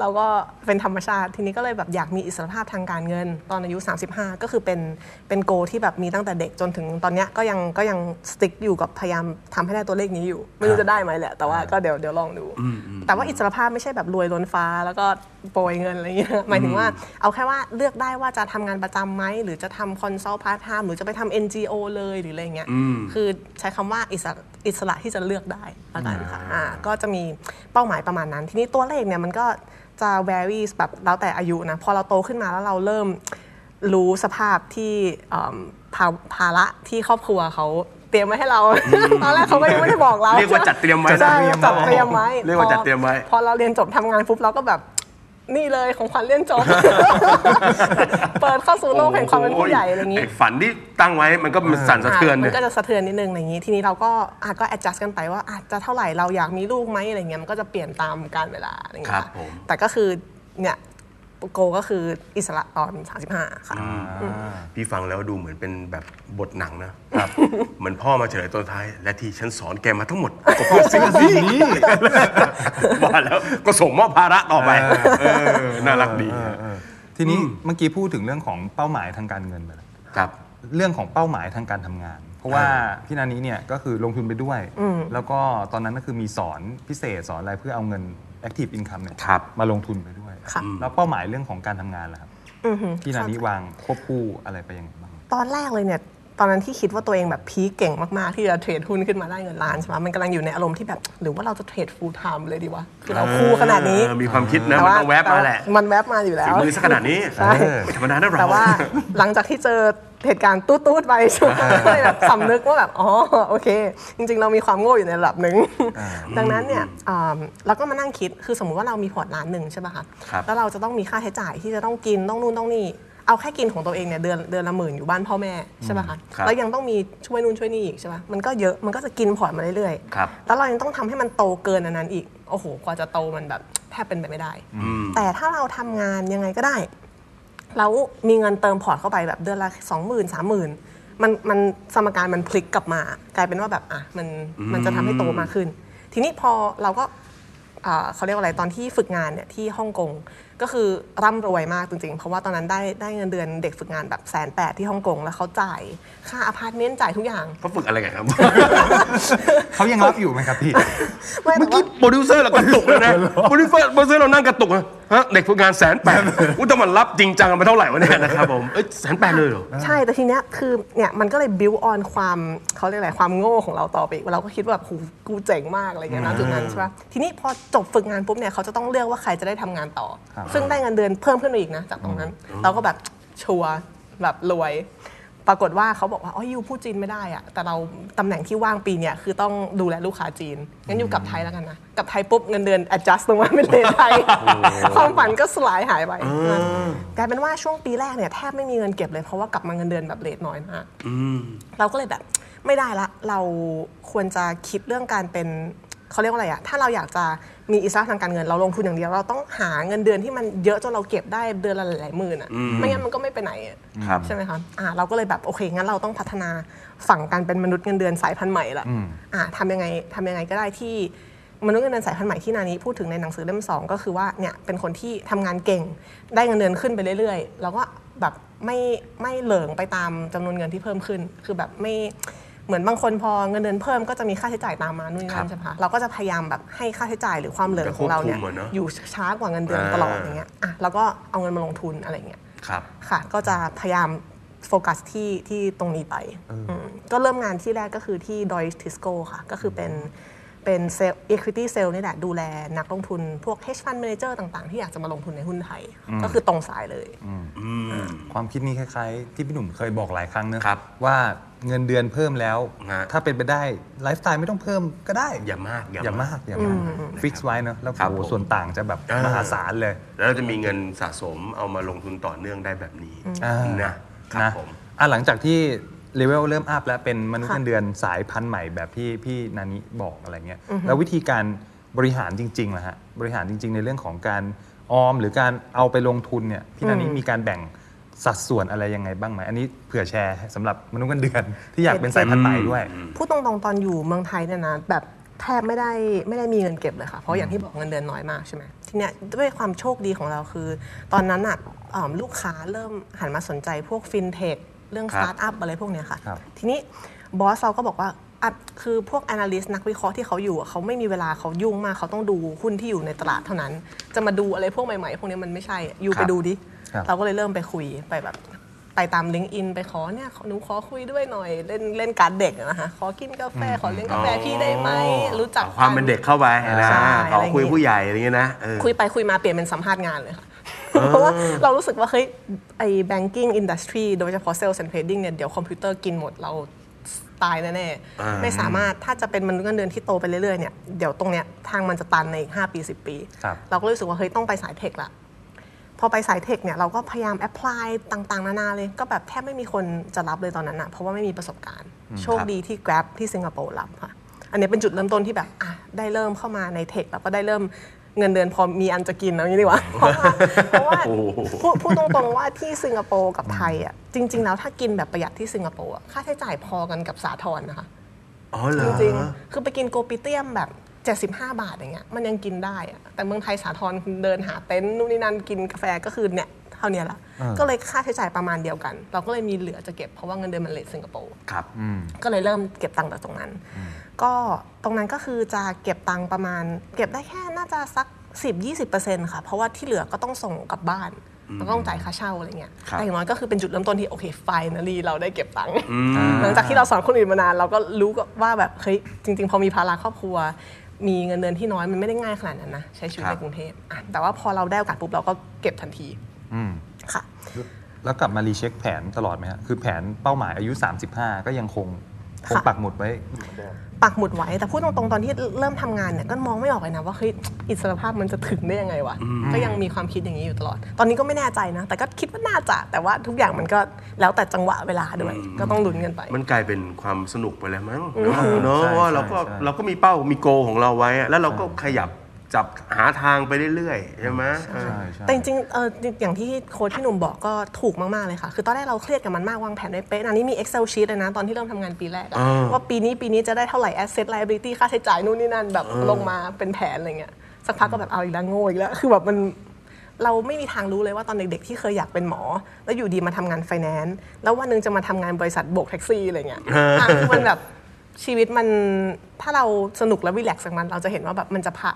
[0.00, 0.26] เราก็
[0.66, 3.78] เป็นธรรมชาติทีนี้ก็เลยแบบอยากมีอิสรภาพทางการเงิน ตอนอายุ
[4.10, 4.80] 35 ก็คือเป็น
[5.28, 7.98] เป็นโกที่แบบมีตั้งแต่เด็กจนถึงตอนเนี้ยก็ยังก็ยัง
[8.30, 12.46] สติ๊กอยู่กับพยายามทำให้ได้ตัวเลขนี้อยู่ ไม่รู้จะได้ไหมแหละ แต่ว่าก็เดี๋ยวเดี๋ยวลองดู
[13.06, 15.06] แต่ว่าอิสรภาพไม่ใช่แบบรวยล้นฟ้าแล้วก็
[15.52, 16.86] โปรยเงินอะไรเงี้ยหมายถึงว่า
[17.22, 22.68] เอาแค่ว่าเลือกได้ว่าจะทำงานประจำไหมหรือจะทำ consult part-time หรือจะไปทำ NGO เลยหรืออะไรเงี้ย
[23.12, 23.26] คือ
[23.60, 25.64] ใช้คำว่าอิสระอิสระที่จะเลือกได้
[25.94, 27.22] ละกันค่ะอ่าก็จะมี
[27.72, 29.46] เป้าหมายประมาณนั้น ทีนี้ตัวเลขเนี่ยมันก็
[30.00, 33.06] จะ vary แบบแล้วแต่อายุนะ พอเราโตขึ้นมาแล้วเราเริ่ม
[33.92, 34.94] รู้สภาพที่
[35.30, 35.56] เอิ่ม
[35.94, 37.66] ภาภาระที่ครอบครัวเขา
[38.10, 38.60] เตรียมไว้ให้เรา
[39.22, 44.80] ตอนแรกเขาก็ยังไม่ได้บอกเราเรียกว่าจัดเตรียมไว้ใช่จัดเตรียมไว้เรียกว่าจัดเตรียมไว้พอเราเรียนจบทำงานปุ๊บเราก็แบบ
[45.54, 46.64] นี่เลยของขวัญเรียนจบ
[48.42, 54.10] เปิดเข้าสู่โลกแห่งความเป็นผู้ใหญ่อะไรอย่างนี้ไอ้ฝันที่ตั้งไว้มันก็มันสั่นสะเทือนมัเนี่ยนก็จะสะเทือนนิดนึงอะไรอย่างนี้ ทีนี้เราก็
[54.44, 60.08] อาจก็ adjust กันไปว่าอาจจะเท่าไหร่เราอยากมีลูกไหมอะไรเงี้ยมันก็จะเปลี่ยนตามการเวลาอะไรอย่างเงี้ครัยบผมแต่ก็คือ
[60.60, 60.76] เนี่ย
[61.52, 62.02] โกก็คือ
[62.36, 62.92] อิสระตอน
[63.30, 63.76] 35 ค่ะ
[64.74, 66.04] พี่ฟังแล้วดูเหมือนเป็นแบบ
[66.38, 66.92] บทหนังนะ
[67.78, 71.02] เหมือนพ่อมาเฉลยตอนท้าย และที่ฉันสอนแกมาทั้งหมด ก็เพื่อสิ่ง
[71.44, 71.60] นี้
[73.04, 74.70] ว่าแล้วก็ส่งมอบภาระต่อไป
[75.20, 76.76] เออน่ารักดีเออเออ
[77.16, 80.30] ทีนี้เมื่อกี้พูดถึงเรื่องของเป้าหมายทางการเงินไปแล้วครับ
[80.76, 82.66] เรื่องของเป้าหมายทางการทำงาน เพราะว่า
[83.06, 84.60] พี่นานี้เนี่ยก็คือลงทุนไปด้วย
[85.12, 85.38] แล้วก็
[85.72, 88.02] ตอนนั้นก็คือมีสอนพิเศษสอนอะไรเพื่อเอาเงิน
[88.46, 92.30] active income เนี่ยครับมาลงทุนไปด้วย ค่ะ แล้วเป้าหมายเรื่องของการทำงานล่ะครับ
[92.66, 96.02] อือหือพี่นานี้วางควบคู่อะไรไปยังไงบ้างตอนแรกเลยเนี่ย
[96.40, 107.50] ตอนนั้นที่คิดว่าตัวเองแบบพีคเก่งมาก ๆ ที่จะเทรดหุ้นขึ้นมาได้เงินล้านใช่ไหมมันกำลังอยู่ในอารมณ์ที่แบบ หรือว่าเราจะเทรด full time เลยดีวะคือเราคู่ขนาดนี้เออมีความคิดนะมันต้องแวบมาแหละ มันแวบมาอยู่แล้ฝีวมือสักขนาดนี้ใช่
[107.84, 108.64] ไม่ธรรมดานะเราแต่ว่า
[109.18, 109.80] หลังจากที่เจอ
[110.26, 113.10] เหตุการณ์ตูดๆไปใช่ไหมก็เลยแบบสำนึกว่าแบบอ๋อ
[113.48, 113.68] โอเค
[114.16, 115.56] จริง ๆ เรามีความโง่อยู่ในระดับหนึ่ง
[116.38, 122.86] ดังนั้นเนี่ยอ่าเราก็มานั่งคิดคือสมมุติว่าเรามีพอร์ตล้านหนึ่งใช่ป่ะคะครับแล้วเราจะต้องมีค่าใช้จ่ายที่จะต้องกินต้องนู่นต้องนี่
[123.28, 125.52] เอาแค่กินของตัวเองเนี่ยเดือนเดือนละหมื่นอยู่บ้านพ่อแม่
[125.84, 126.96] ใช่ป่ะคะครับแล้วยังต้องมี
[127.26, 134.52] ช่วยนู่นช่วยนี่อีกใช่ป่ะมันก็เยอะมันก็จะกินพอร์ตมาเรื่อยๆครับแล้วเรายังต้องทำให้มันโตเกินอันนั้นอีกโอ้โหกว่าจะโตมันแบบแทบเป็นไปไม่ได้
[135.14, 136.76] แต่ถ้าเราทำงานยังไงก็ได้
[137.78, 137.90] แล้ว
[138.28, 140.70] มีเงินเติมพอร์ตเข้าไปแบบเดือนละสองหมื่นสามหมื่น
[141.22, 141.58] มันมัน
[141.94, 143.00] สมการมันพลิกกลับมา
[143.36, 144.26] กลายเป็นว่าแบบอะมัน
[144.72, 145.68] มันจะทำให้โตมากขึ้น
[146.12, 146.52] ทีนี้พอ
[146.82, 147.04] เราก็
[147.86, 150.12] อ่าเขาเรียกว่าอะไรตอนที่ฝึกงานเนี่ยที่ฮ่องกง
[150.62, 150.88] ก็คือ
[151.24, 155.80] ร่ำรวยมากจริงๆ เพราะว่าตอนนั้นได้ได้เงินเดือนเด็กฝึกงานแบบแสนแปดที่ฮ่องกงแล้วเขาจ่าย
[156.28, 158.24] ค่าอพาร์ตเมนต์จ่ายทุกอย่างเขาฝึกอะไรกันครับ
[159.74, 160.72] เขายังรับอยู่ไหมครับพี่
[161.44, 166.20] ไม่แต่ว่าเมื่อว่ากี้โปรดิวเซอร์เรากระตุกเลยนะโปรดิวเซอร์โปรดิวเซอร์เรานั่งกระตุกนะฮะเด็กฝึกงานแสนแปด
[166.58, 172.38] อุ้ยแต่มันรับจริงจังกันไปเท่าไหร่วะเนี่ยนะครับผมเอ้ยแสนแปดเลยเหรอ ใช่แต่ทีเนี้ยคือเนี่ยมันก็เลย build on ความ
[172.76, 174.92] เขาเรียกอะไรความโง่ของเราต่อไปอีกเราก็คิดว่าแบบโห
[175.28, 182.30] กูเจ๋งมากอะไรเงี้ยนะจุดนั้นใช่ปะทีนี้พอจบฝึกงานปุ๊บเนี่ยเขาจะต้องเลือกว่าใครจะได้ทำงานต่อครับซึ่งได้เงินเดือนเพิ่มขึ้นมาอีกนะจากตรงนั้น
[182.62, 182.96] เราก็แบบ
[183.42, 183.74] ชัวร์
[184.22, 184.72] แบบรวย
[185.48, 187.76] ปรากฏว่าเขาบอกว่าอ๋อยูพูดจีนไม่ได้อะแต่เรา
[188.18, 194.12] ตำแหน่งที่ว่างปีเนี่ยคือต้องดูแลลูกค้าจีนงั้นอยู่กลับไทยแล้วกันนะกลับไทยปุ๊บเงินเดือน adjust ลงมาเป็นเลทไทย
[194.94, 196.12] ความฝันก็สลายหายไป
[197.16, 200.84] กลายเป็นว่าช่วงปีแรกเนี่ยแทบไม่มีเงินเก็บเลยเพราะว่ากลับมาเงินเดือนแบบเลทน้อยมาก
[201.78, 202.22] เราก็เลยแบบ
[202.66, 203.38] ไม่ได้ละเรา
[204.10, 205.48] ควรจะคิดเรื่องการเป็น
[206.10, 207.24] เขาเรียกว่าอะไรอะถ้าเราอยากจะ
[207.72, 216.50] มีอิสระทางการเงินเราลงทุนอย่างเดียว เราต้องหาเงินเดือนที่มันเยอะจนเราเก็บได้เดือนละหลายๆหมื่นอะไม่งั้นมันก็ไม่ไปไหนอะครับใช่ไหมคะอ่าเราก็เลยแบบโอเคงั้นเราต้องพัฒนา
[217.08, 218.86] ฝั่งการเป็นมนุษย์เงินเดือนสายพันธุ์ใหม่ละ
[219.34, 220.94] อ่าทำยังไงทำยังไงก็ได้ที่
[221.66, 225.82] มนุษย์เงินเดือนสายพันธุ์ใหม่ที่นานี้พูดถึงในหนังสือเล่มสองก็คือว่าเนี่ยเป็นคนที่ทำงานเก่ง
[226.34, 227.82] ได้เงินเดือนขึ้นไปเรื่อย ๆ แล้วก็
[228.20, 228.78] แบบไม่
[229.22, 231.94] ไม่เหลิงไปตามจำนวนเงินที่เพิ่มขึ้น คือแบบไม่
[232.66, 244.08] เหมือนบางคนพอเงินเดือนเพิ่มก็จะมีค่าใช้จ่ายตามมานู่นนี่ครันั่บนใช่ไหมคะเราก็จะพยายามแบบให้ค่าใช้จ่ายหรือความเหลิงของเราเนี่ยจะควบคุมอะเนอะอยู่ช้ากว่าเงินเดือนตลอดอย่างเงี้ยอะแล้วก็เอาเงินมาลงทุนอะไรเงี้ยครับค่ะ ก็จะพยายาม
[244.68, 246.16] โฟกัสที่ที่ตรงนี้ไป
[246.82, 249.92] มก็เริ่มงานที่แรกก็คือที่ดอยทิสโก้ค่ะ ก็คือเป็น
[250.66, 252.42] เป็นเซลล์ equity sale นี่แหละดูแล
[252.78, 255.82] นักลงทุนพวก hedge fund manager ต่างๆ ที่อยากจะมาลงทุนในหุ้นไทย
[256.22, 257.08] ก็คือตรงสายเลย
[258.32, 261.16] ความคิดนี้คล้ายๆ ที่พี่หนุ่มเคยบอกหลายครั้งนะครับ ว่า
[261.66, 262.58] เงินเดือนเพิ่มแล้ว
[262.92, 263.62] ฮะ ถ้าเป็นไปได้
[264.02, 266.78] ไลฟ์สไตล์ไม่ต้องเพิ่มก็ได้ อย่ามาก อย่ามากอย่ามาก
[267.22, 273.92] ฟิกซ์ไว้เนอะแล้วครับโอ้โหผม ส่วนต่างจะแบบอ่ามมหาศาลเลย แล้วเราจะมีเงินสะสมเอามาลงทุนต่อเนื่องได้แบบนี้อ่านะ
[274.32, 274.68] ครับนะผม
[274.98, 275.58] อะหลังจากที่
[276.16, 281.44] เลเวลเริ่มอัพแล้วเป็นมนุษย์ค่ะเงินเดือนสายพันธุ์ใหม่แบบที่พี่นานิบอกอะไรเงี้ยแล้ววิธีการ
[281.98, 284.42] บริหารจริงๆล่ะฮะบริหารจริง ๆ ในเรื่องของการ
[284.92, 287.60] ออม หรือการเอาไปลงทุนเนี่ยพี่นานิมีการแบ่ง
[288.24, 291.44] สัดส่วนอะไรยังไงบ้างไหมอันนี้เผื่อแชร์สำหรับมนุษย์เงินเดือน
[291.74, 292.82] ที่อยากเป็นสายพันธุ์ใหม่ด้วย
[293.16, 295.04] พูดตรงๆตอนอยู่เมืองไทยเนี่ยนะแบบ
[295.40, 295.90] แทบไม่ได้
[296.28, 300.68] ไม่ได้มีเงินเก็บเลยค่ะ เพราะอย่างที่บอกเงินเดือนน้อยมากใช่ไหมทีเนี้ยด้วยความโชคดีของเราคือ
[301.12, 301.56] ตอนนั้นอะ
[301.94, 304.58] อ่าลูกค้าเริ่มหันมาสนใจพวกฟินเทค
[304.92, 306.78] เรื่องสตาร์ทอัพครับอะไรพวกเนี้ยค่ะ ครับทีนี้
[307.40, 308.08] บอสเราก็บอกว่า
[308.42, 308.50] อะ
[308.82, 313.72] คือพวก analyst นักวิเคราะห์ที่เขาอยู่อะเขาไม่มีเวลาเขายุ่งมากเขาต้องดูหุ้นที่อยู่ในตลาดเท่านั้น
[314.14, 316.54] จะมาดูอะไรพวกใหม่ๆ พวกนี้มันไม่ใช่อยู่ครัไปบดูดิ
[316.92, 318.36] ครับ เราก็เลยเริ่มไปคุยไปแบบ
[318.96, 324.90] ไปตามลิงก์อินไปขอเนี่ยหนูขอคุยด้วยหน่อย เล่นเล่นการ์ดเด็กอะนะคะขอกินกาแฟขอเลี้ยงกาแฟพี่ได้ไหม
[325.40, 326.46] รู้จักเอาความเป็นเด็กเข้าไป
[326.80, 330.46] นะใช่ขอคุยผู้ใหญ่อะไรเงี้ยนะเออ คุยไปคุยมาเปลี่ยนเป็นสัมภาษณ์งานเลยค่ะ
[331.08, 332.24] เพราะว่าเรารู้สึกว่าเฮ้ย
[332.78, 336.52] ไอ้ banking industry โดยเฉพาะ sales and trading เนี่ยเดี๋ยวคอมพิวเตอร์กินหมดเรา
[337.42, 337.88] ตายแน่
[338.20, 345.10] อ่าๆไม่สามารถถ้าจะเป็นมนุษย์เงินเดือนที่โตไปเรื่อยๆเนี่ยเดี๋ยวตรงเนี้ยทางมันจะตันในอีก5ปี 10 ปีครับเราก็รู้สึกว่าเฮ้ยต้องไปสาย tech ละ
[345.98, 349.84] พอไปสาย tech เนี่ยเราก็พยายาม apply ต่างๆ นานาเลย ก็แบบแทบไม่มีคน
[350.14, 351.90] จะรับเลยตอนนั้นอะเพราะว่าไม่มีประสบการณ์
[352.22, 354.12] โชคดีที่ Grab ที่สิงคโปร์รับค่ะ
[354.52, 357.62] อันนี้เป็นจุดเริ่มต้นที่แบบอะได้เริ่มเข้ามาใน tech แล้วก็ได้เริ่ม
[358.18, 360.22] เงินเดือนพอมีอันจะกินเอางี้ดีกว่า เพราะว่า
[360.70, 361.00] เพราะว่า
[361.62, 367.86] พูดพูดตรงๆว่าที่สิงคโปร์กับไทยอะจริง ๆ แล้วถ้ากินแบบประหยัดที่สิงคโปร์อะค่าใช้จ่ายพอกันกับสาทรนะคะ
[368.54, 370.70] อ๋อเหรจอริงๆคือไปกินโกปิเตียมแบบ
[371.20, 381.64] 75 บาทอย่างเงี้ยมันยังกินได้อะแต่เมืองไทยสาทรคุณเดินหาเต็นท์นู่นนี่นั่นกินกาแฟก็คือเนี่ยเท่าเนี้ยละอ่าก็เลยค่าใช้จ่ายประมาณเดียวกัน เราก็เลยมีเหลือจะเก็บเพราะว่าเงินเดือนมันเลทสิงคโปร์ครับ
[382.22, 383.50] ก็เลยเริ่มเก็บตังค์จากตรงนั้น
[384.22, 384.32] ก็
[384.84, 386.64] ตรงนั้นก็คือจะเก็บตังค์ประมาณ
[386.96, 388.06] เก็บได้แค่น่าจะสัก
[388.68, 391.10] 10-20%ค่ะ เพราะว่าที่เหลือก็ต้องส่งกลับบ้าน
[391.56, 395.74] แล้วก็ต้องจ่ายค่าเช่าอะไรเงี้ยครับแต่อย่างน้อยก็คือเป็นจุดเริ่มต้นที่โอเคไฟนาลีเราได้เก็บตังค์
[396.42, 398.10] หลังจากที่เราสอนคนอื่นมานาน เราก็รู้
[398.42, 400.36] ว่าแบบเฮ้ยจริง ๆ พอมีภาระครอบครัว
[401.08, 405.32] มีเงินเดือนที่น้อยมันไม่ได้ง่ายขนาดนั้นนะใช้ชีวิตครัในบกรุงเทพอะแต่ว่าพอเราได้โอกาสปุ๊บเราก็
[405.62, 406.08] เก็บทันที
[406.54, 406.70] อืม
[407.12, 407.22] ค่ะ
[408.04, 410.72] แล้วกลับมารีเช็คแผนตลอดไหมฮะคือแผนเป้าหมายอายุ
[411.10, 411.86] 35 ก็ยังคง
[412.48, 417.30] คงค่ะปักหมุดไว้เหมือนเดิมปักหมุดไว้แต่พูดตรงๆตอนที่เริ่มทำงานเนี่ยก็มองไม่ออกเลยนะว่าเฮ้ย
[417.68, 419.16] อิสรภาพมันจะถึงได้ยังไงวะ
[419.52, 423.78] ก็ยังมีความคิดอย่างนี้อยู่ตลอด ตอนนี้ก็ไม่แน่ใจนะ แต่ก็คิดว่าน่าจะ แต่ว่าทุกอย่างมันก็
[424.20, 432.08] แล้วแต่จังหวะเวลาด้วย ก็ต้องลุ้นกันไป มันกลายเป็นความสนุกไปแล้วมั้งเนอะเนอะใช่ว่าเราก็ใช่เราก็มีเป้ามีโกของเราไว้อะแล้วเราก็ขยับ
[432.54, 435.88] จับหาทางไปเรื่อยๆใช่ไหมเออใช่ใช่แต่จริงๆเออ
[436.20, 447.32] อย่างที่โค้ชพี่หนุ่มบอกก็ถูกมากๆเลยค่ะ คือตอนแรกเราเครียดกับมันมากวางแผนไว้เป๊ะอันนี้มี Excel sheet เลยนะ ตอนที่เริ่มทำงานปีแรกอะอ่าว่าปีนี้ปีนี้จะได้เท่าไหร่ asset liability ค่าใช้จ่ายนู่นนี่นั่นแบบลงมาเป็นแผนอะไรเงี้ย
[447.66, 449.36] สักพักก็แบบเอาอีกแล้วโง่อีกแล้วคือแบบมัน
[450.24, 452.42] เราไม่มีทางรู้เลยว่าตอนเด็กๆที่เคยอยากเป็นหมอ
[452.84, 456.62] แล้วอยู่ดีมาทำงานไฟแนนซ์แล้ววันหนึงจะมาทำงานบริษัทโบกแท็กซี่อะไรเงี้ย
[457.00, 457.58] อะคือมันแบบ
[458.24, 458.66] ชีวิตมัน
[459.42, 459.64] ถ้าเรา
[460.00, 461.90] สนุกและรีแลกซ์กับมันเราจะเห็นว่าแบบมันจะพา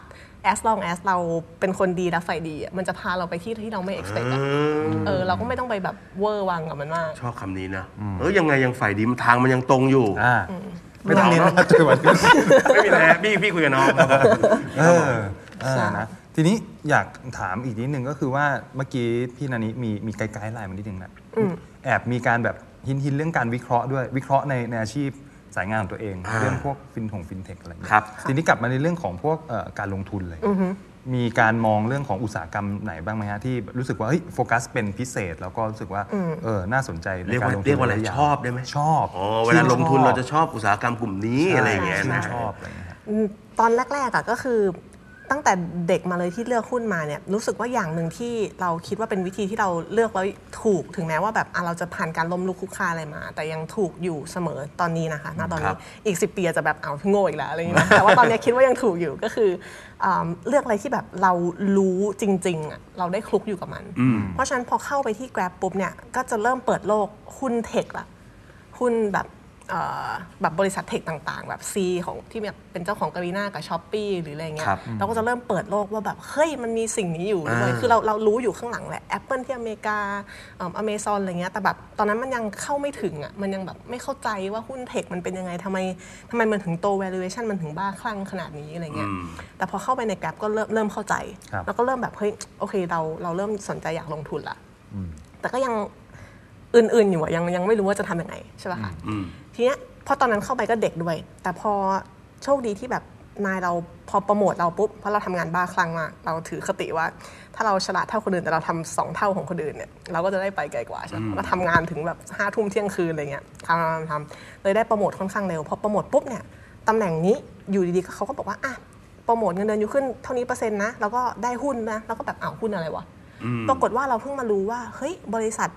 [0.52, 1.16] as long as เรา
[1.60, 4.40] เป็นคนดีและใฝ่ดีอะมันจะพาเราไปที่ที่เราไม่ expect อะ
[5.06, 7.84] เออเราก็ไม่ต้องไปแบบเวอร์วังกับมันมาก ชอบคำนี้นะ
[8.18, 10.36] เออยังไงยังฝ่ายดีมันทางมันยังตรงอยู่ อ่า
[11.04, 12.14] ไม่ต้องเน้นนะจังหวะนี้
[12.72, 14.08] ไม่มีอะไรพี่พี่คุยกับน้องครับ
[14.78, 15.04] เออ
[15.62, 16.56] เออใช่นะทีนี้
[16.90, 17.06] อยาก
[17.38, 21.10] ถามอีกนิดนึงก็คือว่าเมื่อกี้พี่นานิมีมี guideline มานิดนึงนะ
[21.84, 22.56] แอบมีการแบบ
[22.86, 25.10] หินหินๆเรื่องการวิเคราะห์ด้วยวิเคราะห์ในในอาชีพ
[25.56, 30.40] สายงานของตัวเองอ่าเรื่องพวกฟินทงฟินเทคอะไรอย่างเงี้ยครับทีนี้กลับมาในเรื่องของพวกเอ่อการลงทุนเลย
[31.14, 36.02] มีการมองเรื่องของอุตสาหกรรมไหนบ้างไหมฮะที่รู้สึกว่าเฮ้ยโฟกัสเป็นพิเศษ แล้วก็รู้สึกว่า
[36.44, 43.24] เออน่าสนใจในเรียกการว่าลงทุนเรียกว่าอะไรหลยๆย่งชอบได้ไหมชอบอ๋อเวลาลงทุนเราจะชอบอุตสาหกรรมกลุ่มนี้อะไรอย่างเงี้ยชื่นะชอบอะไรอย่างเงี้ยฮะอืม
[43.60, 44.60] ตอนแรกๆอะก็คือ
[45.30, 45.52] ตั้งแต่
[45.88, 50.26] เด็กมาเลยที่เลือกหุ้นมาเนี่ยรู้สึกว่าอย่างหนึ่งที่เราคิดว่าเป็นวิธีที่เราเลือกแล้ว
[50.62, 59.50] ถูกถึงแม้ว่าแบบอะเราจะผ่านการล้มลุกคลุกคลานอะไรมา แต่ยังถูกอยู่เสมอตอนนี้นะคะณตอนครันี้บอีก 10 ปีอาจจะแบบเอาโง่อีกแล้วอะไรอย่างเงี้ยนะแต่ว่าตอนนี้คิดว่ายังถูกอยู่ก็คือ
[60.04, 61.32] อ่าเลือกอะไรที่แบบเรา
[61.76, 63.84] รู้จริงๆอะเราได้คลุกอยู่กับมัน
[64.34, 68.06] เพราะฉะนั้นพอเข้าไปที่ Grab ปุ๊บเนี่ยก็จะเริ่มเปิดโลกหุ้นเทคละ
[68.78, 69.39] หุ้นแบบเอ่อ
[70.42, 71.74] แบบบริษัทเทคต่างๆ แบบ C
[72.06, 79.98] ของที่แบบเป็นเจ้าของก a รีนากับช้อปปีหรืออะไรเงี้ยครับเราก็จะเริ่มเปิดโลกว่าแบบ เฮ้ย มันมีสิ่งนี้อยู่ด้วยอ่าคือเราเรารู้อยู่ข้างหลังแหละ Apple ที่อเมริกา
[80.60, 85.78] อเมซอนอะไรเงี้ยแต่แบบตอนนั้นมันยังเข้าไม่ถึงอะมันยังแบบไม่เข้าใจว่าหุ้นเทคมันเป็นยังไงทำไม
[86.30, 89.10] ทำไมมันถึงโต valuation มันถึงบ้าคลั่งขนาดนี้อะไรเงี้ย
[89.56, 91.14] แต่พอเข้าไปใน Grab ก็เริ่มเริ่มเข้าใจ
[91.52, 94.56] ครับแล้วก็เริ่มแบบเฮ้ยโอเคเราเราเริ่มสนใจอยากลงทุนละ
[95.40, 95.74] แต่ก็ยัง
[96.76, 98.92] อื่นๆอยู่อะยังยังไม่รู้ว่าจะทำยังไงใช่ป่ะคะ
[99.54, 101.72] ทีเนี้ยพอตอนนั้นเข้าไปก็เด็กด้วย แต่พอ
[102.44, 103.04] โชคดีที่แบบ
[103.46, 103.72] นายเรา
[104.08, 107.06] พอโปรโมทเราปุ๊บเพราะเราทำงานบ้าคลั่งมากเราถือคติว่า
[107.54, 116.42] ถ้าเราฉลาดเท่าคนอื่นแต่เราทำสองเท่าของคนอื่นเนี่ยเราก็จะได้ไปไกลกว่าใช่ไหมก็ทำงานถึงแบบห้าทุ่มเที่ยงคืนอะไรเงี้ยทำทำทำเลยได้โปรโมทค่อนข้างเร็วพอโปรโมทปุ๊บเนี่ย
[116.88, 117.36] ตำแหน่งนี้
[117.70, 118.72] อยู่ดีๆเขาก็บอกว่าอะ
[119.24, 123.04] โปรโมทเงินเดือนอยู่ขึ้นเท่านี้เปอร์เซ็นต์นะแล้วก็ได้หุ้นนะแล้วก็แบบอ้าวหุ้นอะไรวะ
[123.68, 125.68] ปรากฏว่าเราเพิ่งมารู้ว่าเฮ้ยบริษัท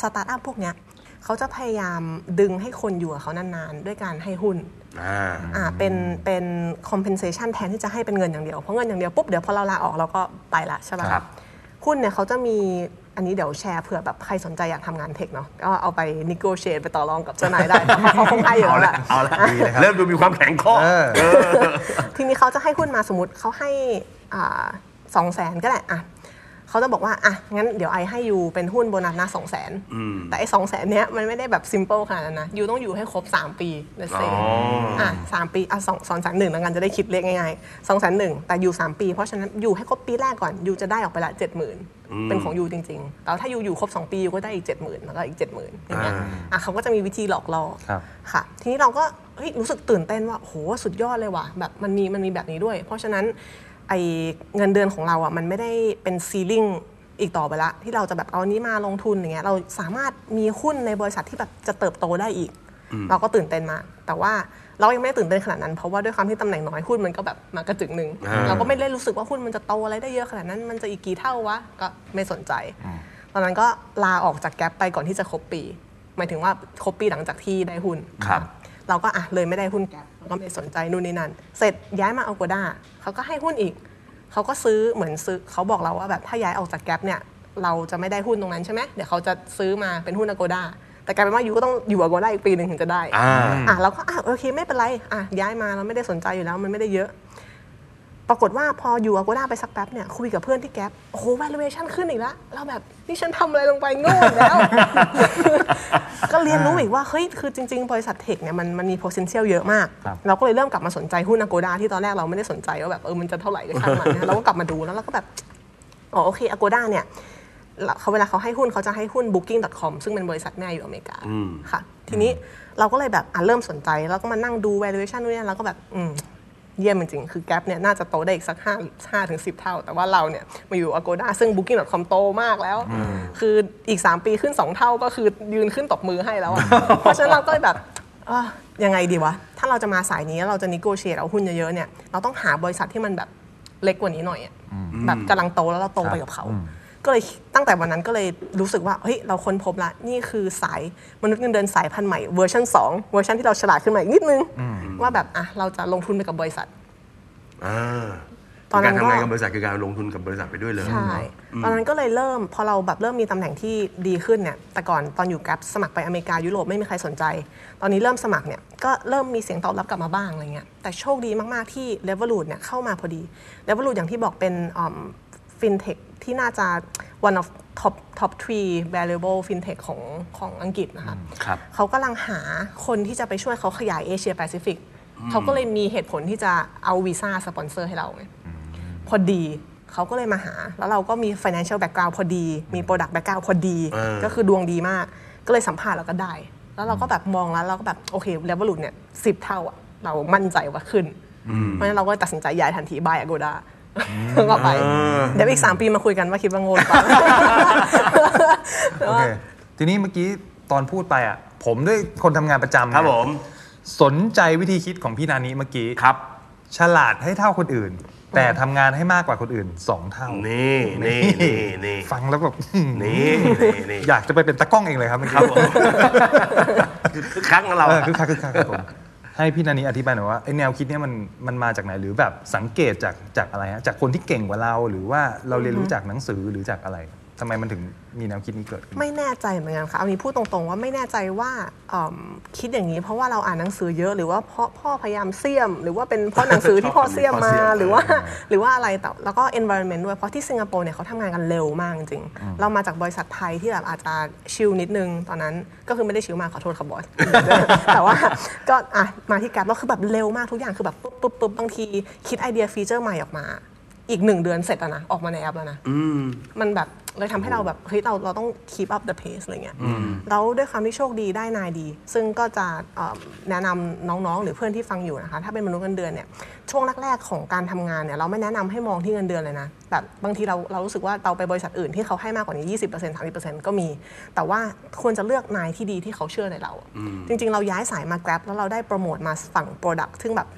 [0.00, 0.74] สตาร์ทอัพพวกเนี้ย
[1.24, 2.02] เขาจะพยายาม
[2.40, 4.56] ดึงให้คนอยู่กับเขานานๆ ด้วยการให้หุ้น
[5.02, 6.44] อ่าอ่าเป็นเป็น
[6.90, 10.20] compensation แทนที่จะให้เป็นเงินอย่างเดียว เพราะเงินอย่างเดียวปุ๊บเดี๋ยวพอเราลาออกเราก็
[10.52, 11.24] ไปละใช่ป่ะครับ
[11.84, 12.58] หุ้นเนี่ยเขาจะมี
[13.16, 19.36] อันนี้เดี๋ยวแชร์เผื่อแบบใครสนใจอยากทำงานเทคเนาะก็เอาไป negotiate ไปต่อรองกับเจ้านายได้เพราะเขาคงให้อยู่เอาแล้วแหละละเอาละ
[19.80, 21.02] เริ่มดูมีความแข็งข้อเออ
[22.16, 23.70] ทีนี้เขาจะให้หุ้นมาสมมติเขาให้
[25.14, 26.00] สองแสนก็ได้อะ
[26.72, 29.72] เขาจะบอกว่า อะ งั้นเดี๋ยวไอให้ยูเป็นหุ้นโบนัสนะสองแสน
[30.28, 34.30] แต่ไอ้สองแสนเนี้ยมันไม่ได้แบบซิมเ l ิลขนาดนั้นนะยูต้องอยู่ให้ครบ 3 ปีเลเซอ๋อ
[35.00, 41.76] อะสามปี อะสองสองแสนหนึ่งแล้วกันจะได้คิดเลขง่ายๆสองแสนหนึ่งแต่อยู่สามปี เพราะฉะนั้นอยู่ให้ครบปีแรกก่อนยูจะได้ออกไปละเจ็ดหมื่น
[42.24, 46.14] เป็นของยูจริงๆ แต่ถ้ายูอยู่ครบ 2 ปียูก็ได้อีก 7 0,000 แล้วก็อีก 7 0,000อย่างเงี้ย
[46.52, 48.00] อะเขาก็จะมีวิธีหลอกล่อครับ
[48.32, 49.02] ค่ะ ทีนี้เราก็
[49.36, 50.52] เฮ้ยรู้สึกตื่นเต้นว่าโห
[50.84, 53.24] สุดยอดเลยว่ะแบบมันมีมันมีแบบนี้ด้วย เพราะฉะนั้น
[53.88, 53.94] ไอ
[54.56, 55.70] เงินเดือนของเราอะมันไม่ได้
[56.02, 56.64] เป็นซีลิง
[57.20, 62.50] อีกต่อไปละที่เราจะแบบเอานี้มาลงทุนอย่างเงี้ยเราสามารถมีหุ้นในบริษัทที่แบบจะเติบโตได้อีก
[63.10, 64.32] เราก็ตื่นเต้นมากแต่ว่า
[64.80, 72.52] เรายังไม่ได้ตื่นเต้นขนาดนั้น เพราะว่าด้วยความที่ตำแหน่งน้อยหุ้นมันก็แบบมากระจึกหนึ่งอ่าเราก็ไม่ได้รู้สึกว่าหุ้นมันจะโตอะไรได้เยอะขนาดนั้น มันจะอีกกี่เท่าวะก็ไม่สนใจ
[73.32, 73.66] ตอนนั้นก็
[74.04, 75.62] ลาออกจากแก๊ปไปก่อนที่จะครบปี
[76.16, 76.52] หมายถึงว่า
[76.84, 78.42] ครบปีหลังจากที่ได้หุ้นครับ
[78.88, 82.62] เราก็อะเลยไม่ได้หุ้นแก๊ป เราก็ไม่สนใจนู่นนี่นั่น เสร็จย้ายมาเอาโกด้า
[83.02, 83.74] เขาก็ให้หุ้นอีก
[84.32, 87.20] เขาก็ซื้อเหมือนซื้อเขาบอกเราว่าแบบถ้าย้ายออกจากแก๊ปเนี่ย
[87.62, 90.62] เราจะไม่ได้หุ้นตรงนั้นใช่ไหมเดี๋ยวเขาจะซื้อมาเป็นหุ้นอโกด้า
[91.04, 93.30] แต่กลายเป็นว่ายูก็ต้องอยู่อโกด้าอีกปีหนึ่งถึงจะได้อ่า
[93.68, 97.08] อะเราก็อะโอเคไม่เป็นไรอะย้ายมาเราไม่ได้สนใจอยู่แล้วมันไม่ได้เยอะ
[98.32, 104.56] ปรากฏว่าพออยู่อโกด้าไปสักแป๊บเนี่ยคุยกับเพื่อนที่แก๊ปโอ้โห valuation ขึ้นอีกแล้วเราแบบนี่ฉันทำอะไรลงไปโง่อีกแล้ว
[106.32, 115.26] ก็เรียนรู้อีกว่าเฮ้ยคือจริง ๆ บริษัทเทคเนี่ยมันมันมี potential เยอะมากครับเราก็เลยเริ่มกลับมาสนใจหุ้นอโกด้าที่ตอนแรกเราไม่ได้สนใจว่าแบบเออมันจะเท่าไหร่ก็ช่างมันนะเราก็กลับมาดูแล้วเราก็แบบ
[116.14, 117.04] อ๋อโอเคอโกด้าเนี่ย
[118.00, 121.16] เขาเวลาเขาให้หุ้นเขาจะให้หุ้น booking.com ซึ่งเป็นบริษัทแม่อยู่อเมริกา
[121.70, 122.30] ค่ะ ทีนี้
[122.78, 126.10] เราก็เลยแบบอะเริ่มสนใจ แล้วก็มานั่งดู valuation นู่นนี่แล้วก็แบบอืม
[126.80, 132.78] เยี่ยมจริงๆคือแก p เนี่ยน่าจะโตได้อีกสัก5 5ถึง10 เท่า แต่ว่าเราเนี่ยมาอยู่ Agoda ซึ่ง Booking.com โตมากแล้ว
[133.38, 133.54] คือ
[133.88, 136.64] อีก 3 ปีขึ้น 2 เท่าก็คือยืนขึ้นตบมือให้แล้วอะ
[137.00, 137.76] เพราะฉะนั้นเราก็เลยแบบ
[138.26, 138.46] เอ้อ
[138.84, 143.28] ยังไงดีวะ ถ้าเราจะมาสายนี้แล้วเราจะนิโกเชตเอาหุ้นเยอะๆเนี่ยเราต้องหาบริษัทที่มันแบบ
[143.84, 144.54] เล็กกว่านี้หน่อยอะ
[145.06, 146.44] แบบกำลังโตแล้วเราโตไปกับเขา
[147.04, 147.22] ก็เลย
[147.54, 148.26] ตั้งแต่วันนั้นก็เลย
[148.60, 150.80] รู้สึกว่าเฮ้ยเราค้นพบละนี่คือสาย
[151.22, 154.40] มนุษย์เงินเดือนสายพันธุ์ใหม่เวอร์ชัน2เวอร์ชันที่เราฉลาดขึ้นมาอีกนิดนึง
[155.00, 156.66] ว่าแบบอะเราจะลงทุนไปกับบริษัท
[157.64, 158.06] อ่า
[158.72, 161.12] ตอนนั้นการทำงานก็กับบริษัทคือการลงทุนกับบริษัทไปด้วยเลยใช่
[161.62, 163.74] ตอนนั้นก็เลยเริ่มพอเราแบบเริ่มมีตำแหน่งที่
[164.08, 167.24] ดีขึ้นเนี่ยแต่ก่อนตอนอยู่ Grab สมัครไปอเมริกายุโรปไม่มีใครสนใจ
[167.80, 173.22] ตอนนี้เริ่มสมัครเนี่ยก็เริ่มมีเสียงตอบรับกลับมาบ้างอะไรเงี้ยแต่โชคดีมาก ๆ ที่ l e v e l o o t เนี่ยเข้ามาพอดี
[173.68, 174.54] l e v e l o o t อย่างที่บอกเป็น
[175.60, 176.66] ฟินเทค ที่น่าจะ
[177.28, 177.46] one of
[177.80, 180.00] top top three valuable fintech ของ
[180.38, 182.38] ของอังกฤษนะคะครับเขากำลังหา
[182.86, 184.78] คนที่จะไปช่วยเขาขยายเอเชียแปซิฟิก
[185.30, 186.52] เขาก็เลยมีเหตุผลที่จะ
[186.84, 188.24] เอาวีซ่าสปอนเซอร์ให้เราไง
[189.08, 189.42] พอดี
[189.92, 195.04] เขาก็เลยมาหา แล้วเราก็มี financial background พอดี มี product background พอดีเออก็คือดวงดีมาก
[195.46, 196.34] ก็เลยสัมภาษณ์แล้วก็ได้
[196.76, 201.06] แล้วเราก็แบบมองแล้วเราก็แบบโอเคเลเวลุเนี่ยสิบเท่าอะเรามั่นใจว่าขึ้น
[201.72, 203.52] เพราะฉะนั้นเราก็ตัดสินใจย้ายทันทีบายอโกดา
[204.50, 204.68] ก็ไป
[205.34, 207.02] เดี๋ยวอีก 3 ปีมาคุยกันว่าคิดว่าโง่หรือเปล่า
[209.06, 209.24] โอเค
[209.78, 210.28] ทีนี้เมื่อกี้
[210.70, 213.28] ตอนพูดไปอะ ผมด้วยคนทำงานประจำครับเนี่ยผม
[214.02, 216.16] สนใจวิธีคิดของพี่นานิเมื่อกี้ครับ
[216.76, 217.92] ฉลาดให้เท่าคนอื่น
[218.36, 222.54] แต่ทำงานให้มากกว่าคนอื่นสองเท่า นี่นี่นี่นี่ฟังแล้วแบบ
[223.02, 223.30] นี่
[223.64, 225.62] นี่นี่อยากจะไปเป็นตะกล้องเองเลยครับเมื่อกี้ครับผม
[227.32, 228.82] คือครั้งเราเออคือคักคือคักครับผม
[229.36, 231.12] ให้พี่นานีอธิบายหน่อยว่าไอแนวคิดเนี้ยมัน
[231.46, 236.98] มันมาจากไหนหรือแบบสังเกตจากจากอะไรฮะจากคนที่เก่งกว่าเราหรือว่าเราเรียนรู้จากหนังสือหรือจากอะไร
[237.42, 237.82] ทำไมมันถึง
[238.20, 241.50] มีแนวคิดนี้เกิดขึ้นไม่แน่ใจเหมือนกันค่ะเอานี้พูดตรงๆ ว่าไม่แน่ใจว่า
[241.90, 242.16] เอิ่ม
[242.58, 254.14] คิดอย่างนี้ เพราะว่าเราอ่านหนังสือเยอะหรือว่าเพราะพ่อพยายามเสี่ยม หรือว่าเป็นเพราะหนังสือที่พ่อเสี่ยมพ่อมาเสี่ยมหรือว่าอ่าหรือว่าอะไรแต่แล้วก็ environment ด้วยเพราะที่สิงคโปร์เนี่ยเขาทำงานกันเร็วมากจริงๆเรามาจากบริษัทไทยที่แบบอาจจะ
[254.54, 255.54] ชิลนิดนึงตอนนั้น
[255.88, 257.04] ก็คือไม่ได้ชิลมากขอโทษครับบอส
[257.94, 258.14] แต่ว่า
[258.68, 261.84] ก็อะมาที่แกร็บแล้วคือแบบเร็วมากทุกอย่างคือแบบปุ๊บปุ๊บปุ๊บบางที
[262.28, 263.46] คิดไอเดียฟีเจอร์ใหม่ออกมา
[264.12, 265.78] อีกหนึ่งเดือนเสร็จแล้วนะ ออกมาในแอปแล้วนะ
[266.60, 269.76] มันแบบเลยทำให้เราแบบเฮ้ยเราเราต้อง keep up the pace อะไรเงี้ย
[270.30, 273.14] แล้วด้วยความที่โชคดีได้นายดี ซึ่งก็จะเอ่อ
[273.50, 276.26] แนะนำน้องๆ หรือเพื่อนที่ฟังอยู่นะคะ ถ้าเป็นมนุษย์เงินเดือนเนี่ย
[276.70, 283.88] ช่วงแรกๆ ของการทำงานเนี่ยเราไม่แนะนำให้มองที่เงินเดือนเลยนะแบบบางทีเราเรารู้สึกว่าเราไปบริษัทอื่นที่เขาให้มากกว่านี้ 20% 30%ก็มี
[284.34, 284.60] แต่ว่า
[285.02, 286.72] ควรจะเลือกนายที่ดีที่เขาเชื่อในเรา
[287.28, 290.48] จริง ๆ เราย้ายสายมา Grab แล้วเราได้โปรโมทมาฝั่ง Product ซึ่งแบบ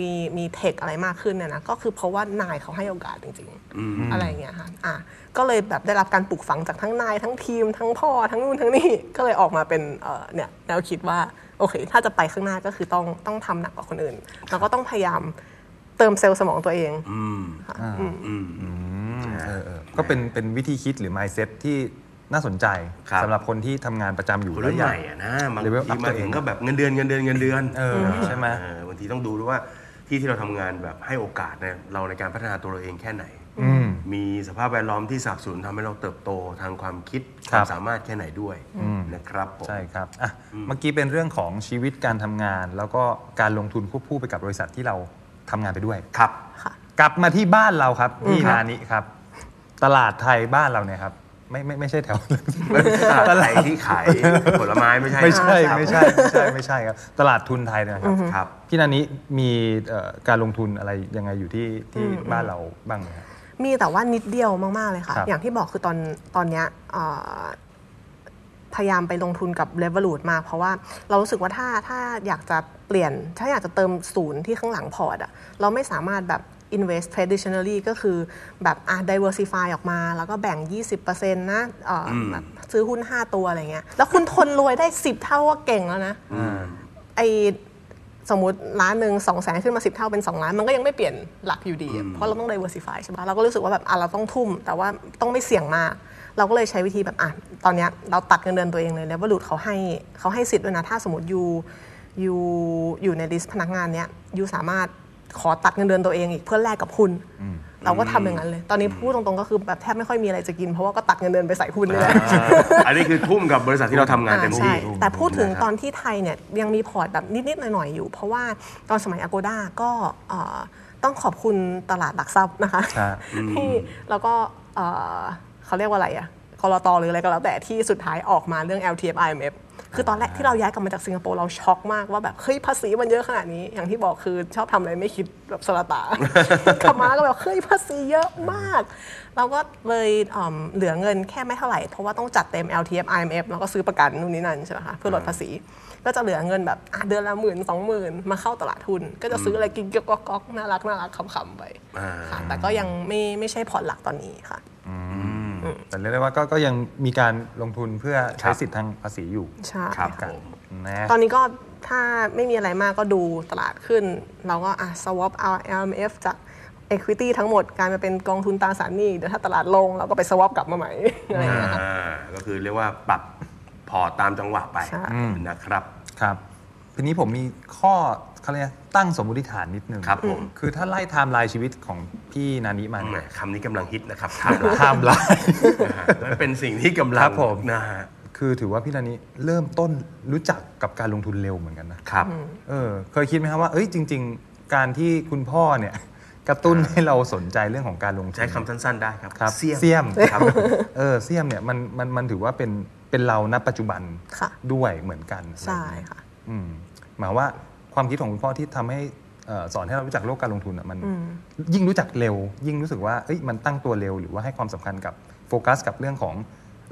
[0.00, 3.48] มีมีเทคอะไรมากขึ้นเนี่ยนะก็คือเพราะว่านายเขาให้โอกาสจริง
[3.80, 4.94] ๆ อะไรอย่างเงี้ยค่ะอะ
[5.36, 11.18] ก็เลยแบบได้รับการปลูกฝังจากทั้งนายทั้งทีม ทั้งพ่อทั้งนู่นทั้งนี่ก็เลยออกมาเป็นเอ่อเนี่ยแนวคิดว่า
[11.58, 14.16] โอเค ถ้าจะไปข้างหน้าก็คือต้องต้องทำหนักกว่าคนอื่น
[14.50, 15.22] แล้วก็ต้องพยายาม
[15.98, 18.44] เติมเซลล์สมองตัวเองอืมค่ะอืมอืม
[19.46, 21.76] เออเออก็เป็นเป็นวิธีคิดหรือ mindset ที่
[22.32, 22.66] น่าสนใจ
[23.10, 29.60] ครับ สำหรับคนที่ทำงานประจำอยู่คนแล้รุ่วนอยาใหกม่อะนะบาง level ที up มาตัวเอถึงงก็แบบเงินเดือนเงินเดือนเงินเดือนเออใช่ไหมเออบางทีต้องดูด้วยว่า
[30.08, 33.24] ที่ที่เราทำงานแบบให้โอกาสเนี่ยเราในการพัฒนาตัวเราเองแค่ไหน
[33.60, 38.56] อืม มีสภาพแวดล้อมที่สนับสนุนทำให้เราเติบโตทางความคิดคครับวามสามารถแค่ไหนด้วย
[39.14, 40.30] นะครับผม ใช่ครับอะ
[40.66, 43.02] เมื่อกี้เป็นเรื่องของชีวิตการทำงาน แล้วก็
[43.40, 44.96] การลงทุนควบคู่ไปกับบริษัทที่เรา
[45.50, 46.30] ทำงานไปด้วยครับ
[46.62, 49.04] ค่ะ กลับมาที่บ้านเราครับที่ครับนานิครับ
[49.84, 51.14] ตลาดไทยบ้านเราเนี่ยครับ
[51.50, 52.18] ไม่ไม่ไม่ใช่แถว
[53.30, 54.04] ตลาดไทยที่ขาย
[54.60, 59.00] ผลไม้ไม่ใช่ไม่ใช่ครับไม่ใช่ไม่ใช่ไม่ใช่ครับ ตลาดทุนไทยเนยนะครับครับพี่นานิ
[59.38, 59.50] มี
[59.88, 62.58] เอ่อการลงทุนอะไรยังไงอยู่ที่ที่บ้านเรา
[62.88, 63.26] บ้างไหมครับ
[63.64, 65.96] มีแต่ว่านิดเดียวมากๆเลยค่ะครับอย่างที่บอกคือตอน
[66.36, 67.04] ตอนเนี้ยเอ่
[67.40, 67.42] อ
[68.74, 70.72] พยายามไปลงทุนกับ Revolut มากเพราะว่า
[71.08, 75.30] เรารู้สึกว่าถ้าถ้าอยากจะเปลี่ยน ถ้าอยากจะเติมศูนย์ที่ข้างหลังพอร์ตอะ
[75.60, 76.42] เราไม่สามารถแบบ
[76.76, 78.16] invest traditionally ก็คือ
[78.62, 80.58] แบบอะ diversify ออกมา แล้วก็แบ่ง
[81.00, 86.14] 20%นะเอ่ออแบบซื้อหุ้น 5 ตัวอะไรเงี้ย แล้วคุณทนรวยได้ 10 เท่าก็เก่งแล้วนะ
[87.16, 87.20] ไอ
[88.30, 91.14] สมมติล้านหนึ่งสองแสนขึ้นมาสิบเท่าเป็น2ล้าน มันก็ยังไม่เปลี่ยน
[91.46, 94.88] หลักอยู่ดีอะเพราะเราต้อง diversify ใช่ปะเราก็รู้สึกว่าแบบอะเราต้องทุ่ม แต่ว่า
[95.20, 95.92] ต้องไม่เสี่ยงมาก
[96.36, 97.30] เราก็เลยใช้วิธีแบบอะ
[97.64, 99.76] ตอนเนี้ยเราตัดเงินเดือนตัวเองเลยแล้ว Revolut เขาให้
[100.18, 102.34] เขาให้สิทธิ์ด้วยนะถ้าสมมติ you you
[103.02, 104.86] อยู่ใน list พนักงานเนี้ย you สามารถ
[105.40, 107.10] ขอตัดเงินเดือนตัวเองอีกเพื่อแลกกับหุ้น
[107.84, 112.12] เราก็ทำอย่างนั้นเลย ตอนนี้พูดตรงๆก็คือแบบแทบไม่ค่อยมีอะไรจะกิน เพราะว่าก็ตัดเงินเดือนไปใส่หุ้นนี่แหละ
[112.86, 118.42] อันนี้คือทุ่มกับบริษัทที่เราทำงานเต็มอ่าที่ใช่แต่พูดถึงนะครับตอนที่ไทยเนี่ยยังมีพอร์ตแบบนิดๆหน่อยๆอยู่ เพราะว่า
[118.90, 119.90] ตอนสมัย Agoda ก็
[120.28, 120.58] เอ่อ
[121.04, 121.56] ต้องขอบคุณ
[121.90, 123.16] ตลาดหลักทรัพย์นะคะครับ
[123.54, 123.68] ที่
[124.10, 124.32] แล้วก็
[124.76, 124.86] เอ่
[125.18, 125.20] อ
[125.66, 126.26] เขาเรียกว่าอะไรอะ
[126.62, 129.54] กรตหรืออะไรก็แล้วแต่ที่สุดท้ายออกมาเรื่อง LTF IMF
[130.00, 136.02] คือตอนแรกที่เราย้ายกลับมาจากสิงคโปร์เราช็อกมากว่าแบบเฮ้ยภาษีมันเยอะขนาดนี้ อย่างที่บอกคือชอบทำอะไรไม่คิดแบบสลตา
[136.82, 138.82] กลับมาก็แบบเฮ้ยภาษีเยอะมาก
[139.36, 145.48] เราก็เลยเอิ่มเหลือเงินแค่ไม่เท่าไหร่ เพราะว่าต้องจัดเต็ม LTF IMF แล้วก็ซื้อประกันนู่นนี่นั่นใช่ไหมคะเพื่อลดภาษี
[146.04, 151.62] ก็จะเหลือเงินแบบอะเดือนละหมื่นสองหมื่นมาเข้าตลาดทุน ก็จะซื้ออะไรกินก๊อกก๊อกๆน่ารักน่ารักขำๆไป
[151.98, 154.58] อ่าค่ะแต่ก็ยังไม่ไม่ใช่พอร์ตหลักตอนนี้ค่ะ
[155.88, 160.42] แต่เรียกได้ว่าก็ก็ยังมีการลงทุนเพื่อใช้ครับสิทธิ์ทางภาษีอยู่ใช่ครับค่ะผม
[160.86, 161.42] นะตอนนี้ก็
[161.88, 162.00] ถ้า
[162.34, 164.04] ไม่มีอะไรมากก็ดูตลาดขึ้น
[164.48, 166.36] เราก็อะ swap เอา RMF จาก
[166.94, 170.90] equity ทั้งหมดกลายมาเป็นกองทุนตราสารหนี้เดี๋ยวถ้าตลาดลงเราก็ไป swap กลับมาใหม่
[171.28, 173.22] อะไรอย่างเงี้ยค่ะอ่าก็คือเรียกว่าปรับ
[173.90, 175.04] พอร์ตตามจังหวะไปใช่
[175.48, 175.82] นะครับ
[176.20, 176.36] ครับ
[176.98, 177.44] ทีนี้ผมมี
[177.78, 177.94] ข้อ
[178.42, 181.98] เขาเรียกตั้งสมมติฐานนิดนึงครับผม คือถ้าไล่ไทม์ไลน์ชีวิตของ
[182.32, 185.42] พี่นานิมาแหมเนี่ยคำนี้กำลังฮิตนะครับไทม์ไลน์ไทม์ไลน์
[185.86, 188.02] นะฮะมันเป็นสิ่งที่กำลัคงรับผมนะฮะ
[188.38, 189.90] คือถือว่าพี่นานิเริ่มต้น
[190.32, 192.26] รู้จักกับการลงทุนเร็วเหมือนกันนะครับ
[192.68, 195.94] เออเคยคิดไหมครับว่าเอ้ยจริง ๆ การที่คุณพ่อเนี่ย
[196.48, 200.40] กระตุ้นให้เราสนใจเรื่องของการลงทุนใช้คำสั้น ๆ ได้ครับครับเสี่ยมเสี่ยมครับ
[200.96, 202.70] เออเสี่ยมเนี่ยมันมันมันถือว่าเป็น
[203.10, 204.02] เป็นเราณปัจจุบัน
[204.38, 206.18] ค่ะด้วยเหมือนกันใช่ค่ะ
[206.50, 206.68] อืม
[207.18, 207.46] หมายว่า
[207.94, 209.00] ความคิดของคุณพ่อที่ทำให้
[209.46, 210.98] เอ่อสอนให้เรารู้จักโลกการลงทุนอะมัน
[211.74, 215.14] ยิ่งรู้จักเร็ว ยิ่งรู้สึกว่าเอ้ยมันตั้งตัวเร็วหรือว่าให้ความสำคัญกับ
[215.48, 216.34] โฟกัสกับเรื่องของ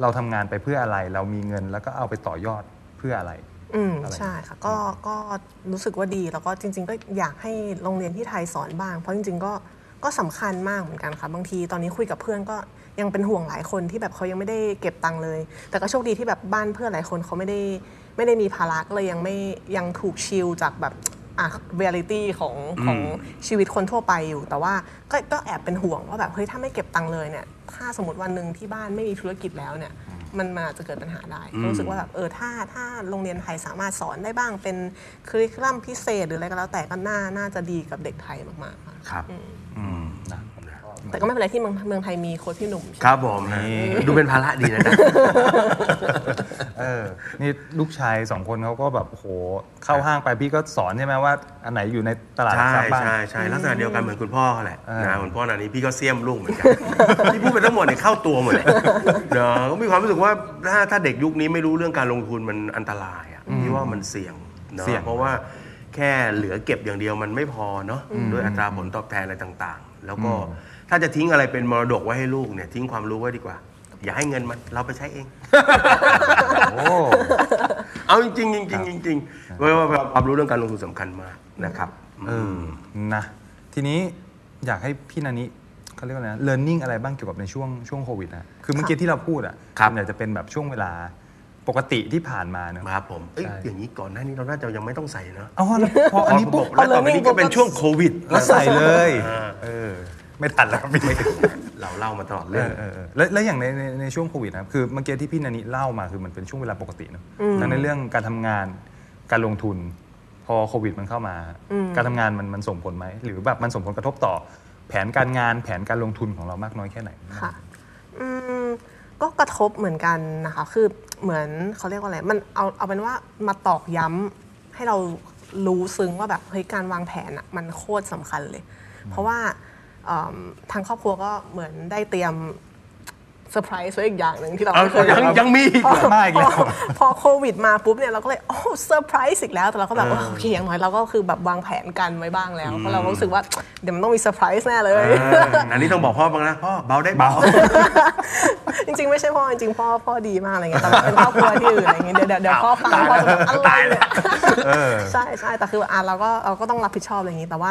[0.00, 2.62] เราทำงานไปเพื่ออะไร เรามีเงินแล้วก็เอาไปต่อยอด
[2.98, 3.32] เพื่ออะไร
[3.74, 4.74] อืมอะไรใช่ค่ะก็
[5.06, 5.16] ก็
[5.72, 9.52] รู้สึกว่าดีแล้วก็จริง ๆ ก็อยากให้โรงเรียนที่ไทยสอนบ้าง เพราะจริง ๆ ก็
[10.04, 12.56] ก็สำคัญมากเหมือนกันค่ะบางทีตอนนี้คุยกับเพื่อนก็
[13.00, 17.60] ยังเป็นห่วงหลายคนที่แบบเขายังไม่ได้เก็บตังค์เลย แต่ก็โชคดีที่แบบบ้านเพื่อนหลายคนเขาไม่ได้
[18.16, 19.36] ไม่ได้มีภาระก็เลยยังไม่
[19.76, 20.94] ยังถูกชิลจากแบบ
[21.40, 22.98] อะเรียลิตี้ของของ
[23.46, 24.74] ชีวิตคนทั่วไปอยู่ แต่ว่า
[25.10, 29.92] ก็ก็แอบเป็นห่วงว่าแบบเฮ้ยถ้าไม่เก็บตังค์เลยเนี่ยถ้าสมมติวันหนึ่งที่บ้านไม่มีธุรกิจแล้วเนี่ย
[30.38, 34.76] มันมันอาจจะเกิดปัญหาได้ก็รู้สึกว่าแบบเออถ้าถ้าโรงเรียนไทยสามารถสอนได้บ้างเป็น
[35.28, 40.05] คริคูลัมพิเศษหรืออะไรก็แล้วแต่ก็น่าน่าจะดีกับเด็กไทยมากๆค่ะครับนะ
[41.10, 43.62] แต่ก็ไม่เป็นไรที่เมืองเมืองไทยมีโค้ชพี่หนุ่มใช่ไหมครับผมฮะ
[44.06, 44.94] ดูเป็นภาระดีนะครับ
[46.80, 47.02] เออ
[47.40, 49.26] นี่ลูกชายสองคนเขาก็แบบโอ้โห
[49.84, 51.32] เข้าห้างไปพี่ก็สอนใช่ไหมว่า
[51.64, 56.66] อันไหนอยู่ในตลาดหลักใช่ทรัพย์บ้างใช่ใช่ลักษณะเดียวกันเหมือนคุณพ่อเขาแหละเออนะคุณพ่อนานี้พี่ก็เสี่ยมลูกเหมือนกัน
[57.34, 58.66] ที่พูดไปทั้งหมดเนี่ยเข้าตัวหมดเลย
[59.34, 60.30] เนาะก็มีความรู้สึกว่า
[60.72, 64.34] ถ้าถ้าเด็กยุคนี้ไม่รู้เรื่องการลงทุนมันอันตรายอะพี่ว่ามันเสี่ยง
[64.74, 65.32] เนาะเสี่ยงเพราะว่า
[65.94, 68.00] แค่เหลือเก็บอย่างเดียวมันไม่พอเนาะ
[68.32, 70.32] ด้วยอัตราผลตอบแทนอะไรต่างๆ แล้วก็
[70.88, 73.56] ถ้าจะทิ้งอะไรเป็นมรดกไว้ให้ลูกเนี่ยทิ้งความรู้ไว้ดีกว่า
[74.04, 75.26] อย่าให้เงินมันเราไปใช้เอง
[76.72, 76.84] โอ้
[78.08, 81.88] เอาจริงๆจริงๆจริงๆเพราะว่าความรู้เรื่องการลงทุนสำคัญมากนะครับ
[82.28, 82.58] เออ
[83.14, 83.22] นะ
[83.74, 83.98] ทีนี้
[84.66, 85.44] อยากให้พี่นานิ
[85.96, 90.92] เขาเรียกว่าอะไรนะ learning อะไรบ้างเกี่ยวกับในช่วงช่วงโควิดนะคือเมื่อกี้ที่เราพูดอะครับส่วนใหญ่จะเป็นแบบช่วงเวลา
[91.68, 99.92] ปกติที่ผ่านมาเนอะครับผมเอ้ยใช่อย่างนี้ก่อนหน้านี้เราน่าจะยังไม่ต้องใส่เนอะอ๋อแล้วพออันนี้ปุ๊บแล้วต่อไปนี้ก็เป็นช่วงโควิด แล้วใส่เลยอ่าเออ
[100.38, 101.02] ไม่ทันแล้วครับพี่
[101.80, 107.24] เราเล่ามาตลอดเอเรื่องอเออเออแล้วแล้วอย่างในในในช่วงโควิดนะครับคือเมื่อกี้ที่พี่นานิเล่ามาคือมันเป็นช่วงเวลาปกติเนอะ
[107.60, 108.66] ทั้งในเรื่องการทำงาน
[109.30, 109.76] การลงทุน
[110.46, 111.36] พอโควิดมันเข้ามา
[111.96, 114.34] การทำงานมันมันส่งผลไหมหรือแบบมันส่งผลกระทบต่อ
[114.88, 117.52] แผนการงานแผนการลงทุนของเรามากน้อยแค่ไหนค่ะ
[118.18, 118.26] อื
[118.64, 118.66] ม
[119.20, 120.86] ก็กระทบเหมือนกันนะคะ คือ
[121.22, 123.14] เหมือนเขาเรียกว่าอะไร มันเอาเอาเป็นว่า
[123.48, 124.96] มาตอกย้ำให้เรา
[125.66, 128.62] รู้ซึ้งว่าแบบเฮ้ยการวางแผนอะมันโคตรสำคัญเลย
[129.10, 129.75] เพราะว่าเอิ่ม
[130.72, 132.34] ทางครอบครัวก็เหมือนได้เตรียม
[133.52, 136.64] เซอร์ไพรส์ไว้อีกอย่างหนึ่งที่เราเอาไม่เคยยังยังมีอีกพอเหรอมาอีกแล้วพอ
[136.98, 143.42] พอโควิดมาปุ๊บเนี่ยเราก็เลยโอ้เซอร์ไพรส์อีกแล้ว แต่เราก็แบบว่าโอเคอย่างน้อยเราก็คือแบบวางแผนกันไว้บ้างแล้วเพราะเราก็รู้สึกว่า
[143.82, 144.98] เดี๋ยวมันต้องมีเซอร์ไพรส์แน่เลยเอ
[145.40, 145.42] อ
[145.72, 147.30] อันนี้ต้องบอกพ่อบ้างนะพ่อเบาได้เบา
[148.86, 154.08] จริงๆ ไม่ใช่พ่อจริงๆพ่อพ่อดีมากอะไรเงี้ยแต่ว่าเป็นครอบครัวที่อื่นอะไรเงี้ยเดี๋ยวเดี๋ยวเดี๋ยวพ่อฟังพ่อจะแบบอะไรเนี่ย
[155.12, 157.70] ใช่ใช่แต่คืออะเราก็เราก็ต้องรับผิดชอบอะไรอย่างงี้แต่ว่า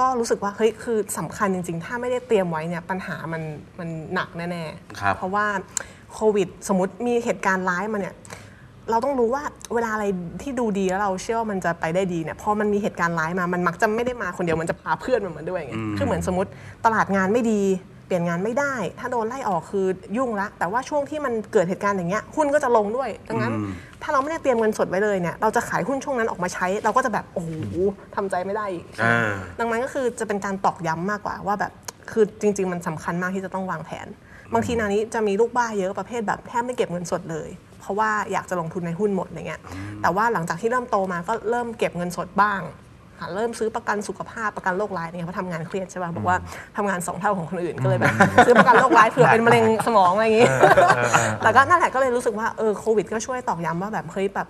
[0.00, 3.42] ก็รู้สึกว่าเฮ้ยคือสำคัญจริง ๆ ถ้าไม่ได้เตรียมไว้เนี่ยปัญหามัน
[3.78, 5.46] มันหนักแน่ๆครับเพราะว่า
[6.14, 8.14] โควิด สมมติมีเหตุการณ์ร้ายมาเนี่ย
[8.90, 9.42] เราต้องรู้ว่า
[9.74, 10.04] เวลาอะไร
[10.42, 16.50] ที่ดูดีแล้วเราเชื่อว่ามันจะไปได้ดีเนี่ยพอมันมีเหตุการณ์ร้ายมามันมักจะไม่ได้มาคนเดียวมันจะพาเพื่อนมันมาด้วยไงคือเหมือนสมมติ
[16.84, 23.52] ตลาดงานไม่ดีเปลี่ยนงานไม่ได้ ถ้าโดนไล่ออกคือยุ่งละ แต่ว่าช่วงที่มันเกิดเหตุการณ์อย่างเงี้ยหุ้นก็จะลงด้วย ดังนั้น
[24.02, 27.50] ถ้าเราไม่ได้เตรียมเงินสดไว้เลยเนี่ย เราจะขายหุ้นช่วงนั้นออกมาใช้ เราก็จะแบบโอ้โห
[28.16, 31.72] ทำใจไม่ได้อีกอ่าดังนั้นก็คือจะเป็นการตอกย้ำมากกว่าว่าแบบ
[32.10, 34.06] คือจริง ๆ มันสำคัญมากที่จะต้องวางแผน
[34.54, 37.48] บางทีนานี้จะมีลูกบ้าเยอะประเภทแบบแทบไม่เก็บเงินสดเลย
[37.80, 39.60] เพราะว่าอยากจะลงทุนในหุ้นหมดอะไรเงี้ย
[40.02, 42.89] แต่ว่าหลังจากที่เริ่มโตมาก็เริ่มเก็บเงินสดบ้างค่ะ
[43.34, 46.36] เริ่มซื้อประกันสุขภาพประกันโรคร้ายเนี่ยเพราะทำงานเครียดใช่ป่ะบอกว่า
[46.76, 48.12] ทำงานสองเท่าของคนอื่นก็เลยแบบ
[48.46, 50.48] ซื้อประกันโรคร้ายเผื่อเป็นมะเร็งสมองอะไรอย่างงี้
[51.42, 54.48] แต่ก็นั่นแหละก็เลยรู้สึกว่าเออโควิดก็ช่วยตอกย้ำว่าแบบเฮ้ยแบบ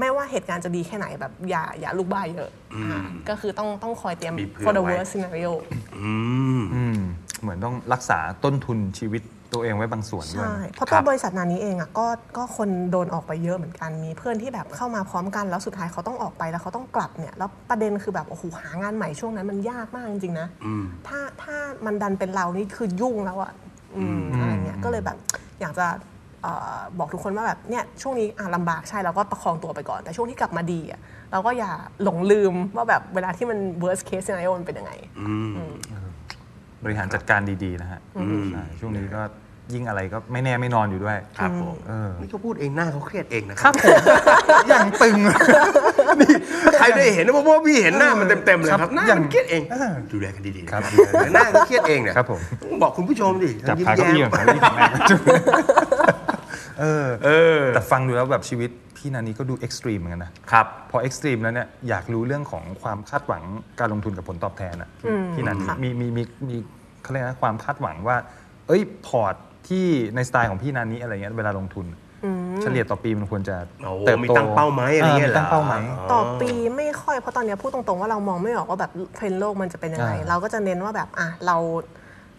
[0.00, 5.52] ไม่ว่าเหตุการณ์จะดีแค่ไหนแบบอย่าอย่าลูกบ้าเยอะอ่าก็คือต้องต้องคอยเตรียมมีเผื่อ for the ไว้ worst scenario
[5.98, 6.12] อื
[6.60, 6.98] มอืม
[7.40, 9.22] เหมือนต้องรักษาต้นทุนชีวิต
[9.54, 20.48] ตัวเองไว้บางส่วนด้วยใช่นะเพราะครัตัวบบริษัทนานี้เองอะก็ก็คนโดนออกไปเยอะเหมือนกันมีเพื่อนที่แบบเข้ามาพร้อมกันแล้วสุดท้ายเขาต้องออกไปแล้วเขาต้องกลับเนี่ยแล้วประเด็นคือแบบโอ้โหหางานใหม่ช่วงนั้นมันยากมากจริงๆนะ
[21.06, 23.52] ถ้าถ้ามันดันเป็นเรานี่คือยุ่งแล้วอะ
[23.96, 25.16] อืมอะไรเงี้ยก็เลยแบบ
[25.60, 25.86] อยากจะ
[26.42, 31.00] เอ่อบอกทุกคนว่าแบบเนี่ยช่วงนี้อะลำบากใช่เราก็ประคองตัวไปก่อน แต่ช่วงที่กลับมาดีอะ
[31.32, 34.92] เราก็อย่าหลงลืมว่าแบบเวลาที่มัน worst case scenario มันเป็นยังไง
[36.84, 38.00] บริหารจัดการดี ๆ นะฮะ
[38.52, 39.22] ใช่ช่วงนี้ก็
[39.72, 43.96] ยิ่งอะไรก็ไม่แน่ไม่นอนอยู่ด้วยครับผมเออนี่เขาพูดเองหน้าเขาเครียดเองนะคครัรับบผม
[44.68, 45.16] อย่างตึง
[46.78, 50.82] ใครได้เห็นนะเพราะว่าพี่เห็นหน้ามันเต็มๆเลยครับหน้าอย่างมันเครียดเองเออดูแลกันดีๆนะครับ
[51.34, 52.40] หน้าเขาเครียดเองเนี่ยครับผม
[52.82, 54.86] บอกคุณผู้ชมดิจับยิ้มขาเก้าแย้อี้มของเขาที่ของแม่
[56.80, 63.42] เออเออแต่ฟังดูแล้วแบบชีวิตพี่นานี้ก็ดูเอ็กซ์ตรีมเหมือนกันนะครับพอเอ็กซ์ตรีมแล้วเนี่ยอยากรู้เรื่องของความคาดหวัง
[63.80, 64.88] การลงทุนกับผลตอบแทนอะ
[65.34, 66.56] พี่นานี้ค่ะมีมีมีมี
[67.02, 68.16] เขาเรียกนะความคาดหวังว่า
[68.68, 69.34] เอ้ยพอร์ต
[69.68, 71.86] ที่ในสไตล์ของพี่นานี้อะไรเงี้ยเวลาลงทุน
[72.62, 75.74] เฉลี่ยต่อปีมันควรจะโอ้เติบมีโตตั้งเป้าไหมอะไรเงี้ยมีเหรอตั้งเป้าไหม
[76.12, 81.56] ต่อปีไม่ค่อยเพราะตอนเนี้ยพูดตรงๆว่าเรามองไม่ออกว่าแบบเทรนด์โลกมันจะเป็นยังไงอ่าเราก็จะเน้นว่าแบบอะเรา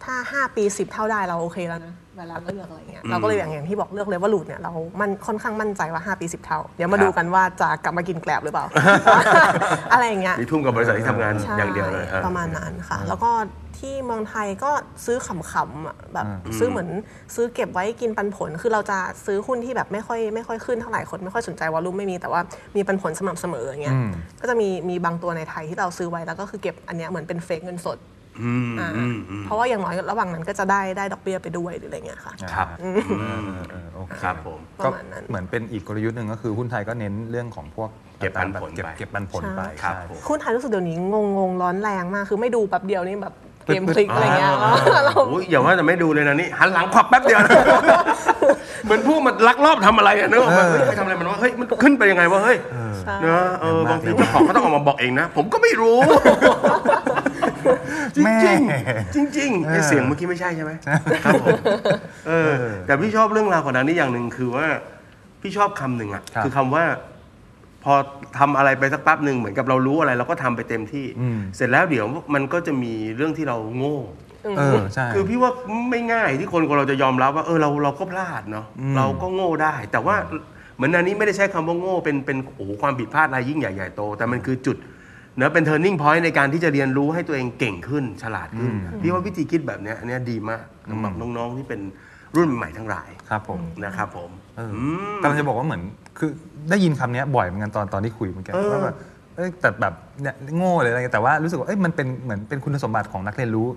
[0.04, 8.66] ถ้า 5 ปี 10 เท่าได้เราโอเคแล้วนะเวลาเลือกอะไรเงี้ยเราก็เลยอย่างอย่างที่บอกเลือกเลเวอรูดเนี่ยเรามันค่อนข้างมั่นใจว่า 5 ปี 10 เท่า เดี๋ยวมาดูกันว่าจะกลับมากินแกลบหรือเปล่า
[9.94, 13.32] อะไรอย่างเงี้ยมีทุ่มกับบริษัทที่ทำงานใช่อย่างเดียวเลยเออประมาณนั้นค่ะ แล้วก็
[13.80, 14.72] ที่เมืองไทยก็
[15.06, 16.26] ซื้อขำๆอะแบบ
[16.60, 16.90] ซื้อเหมือน
[17.36, 22.42] ซื้อเก็บไว้กินปันผล คือเราจะซื้อหุ้นที่แบบไม่ค่อยไม่ค่อยขึ้นเท่าไหร่คนไม่ค่อยสนใจวอลลุ่มไม่มีแต่ว่า
[22.76, 23.96] มีปันผลสม่ำเสมออย่างเงี้ย
[24.42, 28.00] ก็จะมีมีบางตัวในไทยที่เราซื้อไว้แล้วก็คือเก็บอันเนี้ยเหมือนเป็นเฟกเงินสด
[28.44, 33.00] อืมอ่าอืมอืมเพราะว่าอย่างน้อยระหว่างนั้นก็จะได้ได้ดอกเบี้ยไปด้วยหรืออะไรเงี้ยค่ะ ครับเออ
[33.72, 44.52] เออโอเคครับผมประก็มาณนั้นเหมือนเป็นอีกกลยุทธ์หนึ่งก็คือหุ้นไทยก็เน้นเรื่องของพวกเก็บปันผลเก็บไปเก็บปันผลไปครับใช่ผมหุ้นไทยรู้สึกเดี๋ยวนี้งงงๆร้อนแรงมาก คือไม่ดูแป๊บเดียวนี่แบบ เกมพลิกอะไรเงี้ย
[45.06, 47.52] เราโอ้ยอย่าว่าแต่ไม่ดูเลยนะนี่หันหลังขวับแป๊บเดียวนะ
[48.86, 52.58] เหมือนพวกมันลักลอบทำอะไรอะนึกออกไหมเฮ้ยใครทำอะไรมันวะเฮ้ยมันขึ้นไปยังไงวะเฮ้ย
[53.02, 55.98] ใช่เนอะเออบางทีเจ้าของก็ต้องออกมาบอกเองนะ ผมก็ไม่รู้
[58.16, 58.36] จริงแม่
[59.16, 60.72] จริงจริงๆไอ้เสียงเมื่อกี้ไม่ใช่ใช่ไหม
[61.26, 61.58] ครับผม
[62.28, 62.54] เออ
[62.86, 64.68] แต่พี่ชอบเรื่องราวของนั้นนี่อย่างหนึ่งคือว่า
[65.42, 66.84] พี่ชอบคำหนึ่งอะครับคือคำว่า
[67.86, 67.96] พอ
[68.38, 73.98] ทำอะไรไปสักแป๊บหนึ่งเหมือนกับเรารู้อะไร เราก็ทำไปเต็มที่อืมเสร็จแล้วเดี๋ยวมันก็จะมีเรื่องที่เราโง่
[74.58, 75.52] เออใช่คือพี่ว่า
[75.92, 80.16] ไม่ง่ายที่คนคนเราจะยอมรับว่าเออเราเราก็พลาดเนาะอืมเราก็โง่ได้ แต่ว่า
[80.76, 84.78] เหมือนอันนี้ไม่ได้ใช้คำว่าโง่เป็นเป็นโอ้โหความผิดพลาดอะไรยิ่งใหญ่ใหญ่โต แต่มันคือจุด
[85.38, 91.82] เนอะเป็น turning point ในการที่จะเรียนรู้ให้ตัวเองเก่งขึ้นฉลาดขึ้น พี่ว่าวิธีคิดแบบเนี้ยอันเนี้ยดีมากสำหรับน้องๆที่เป็น
[92.36, 94.72] รุ่นใหม่ทั้งหลายครับผมนะครับผมเออ
[95.14, 95.84] มกำลังจะบอกว่าเหมือน
[96.18, 96.30] คือ
[96.70, 98.96] ได้ยินคำเนี้ยบ่อยเหมือนกันตอนตอนที่คุยเหมือนกันเออว่าแบบ
[99.36, 103.68] เอ้ยแต่แบบเนี่ยโง่เลยอะไรเงี้ยแต่ว่ารู้สึกว่าเอ้ยมันเป็นเหมือนเป็นคุณสมบัติของนักเรียนรู้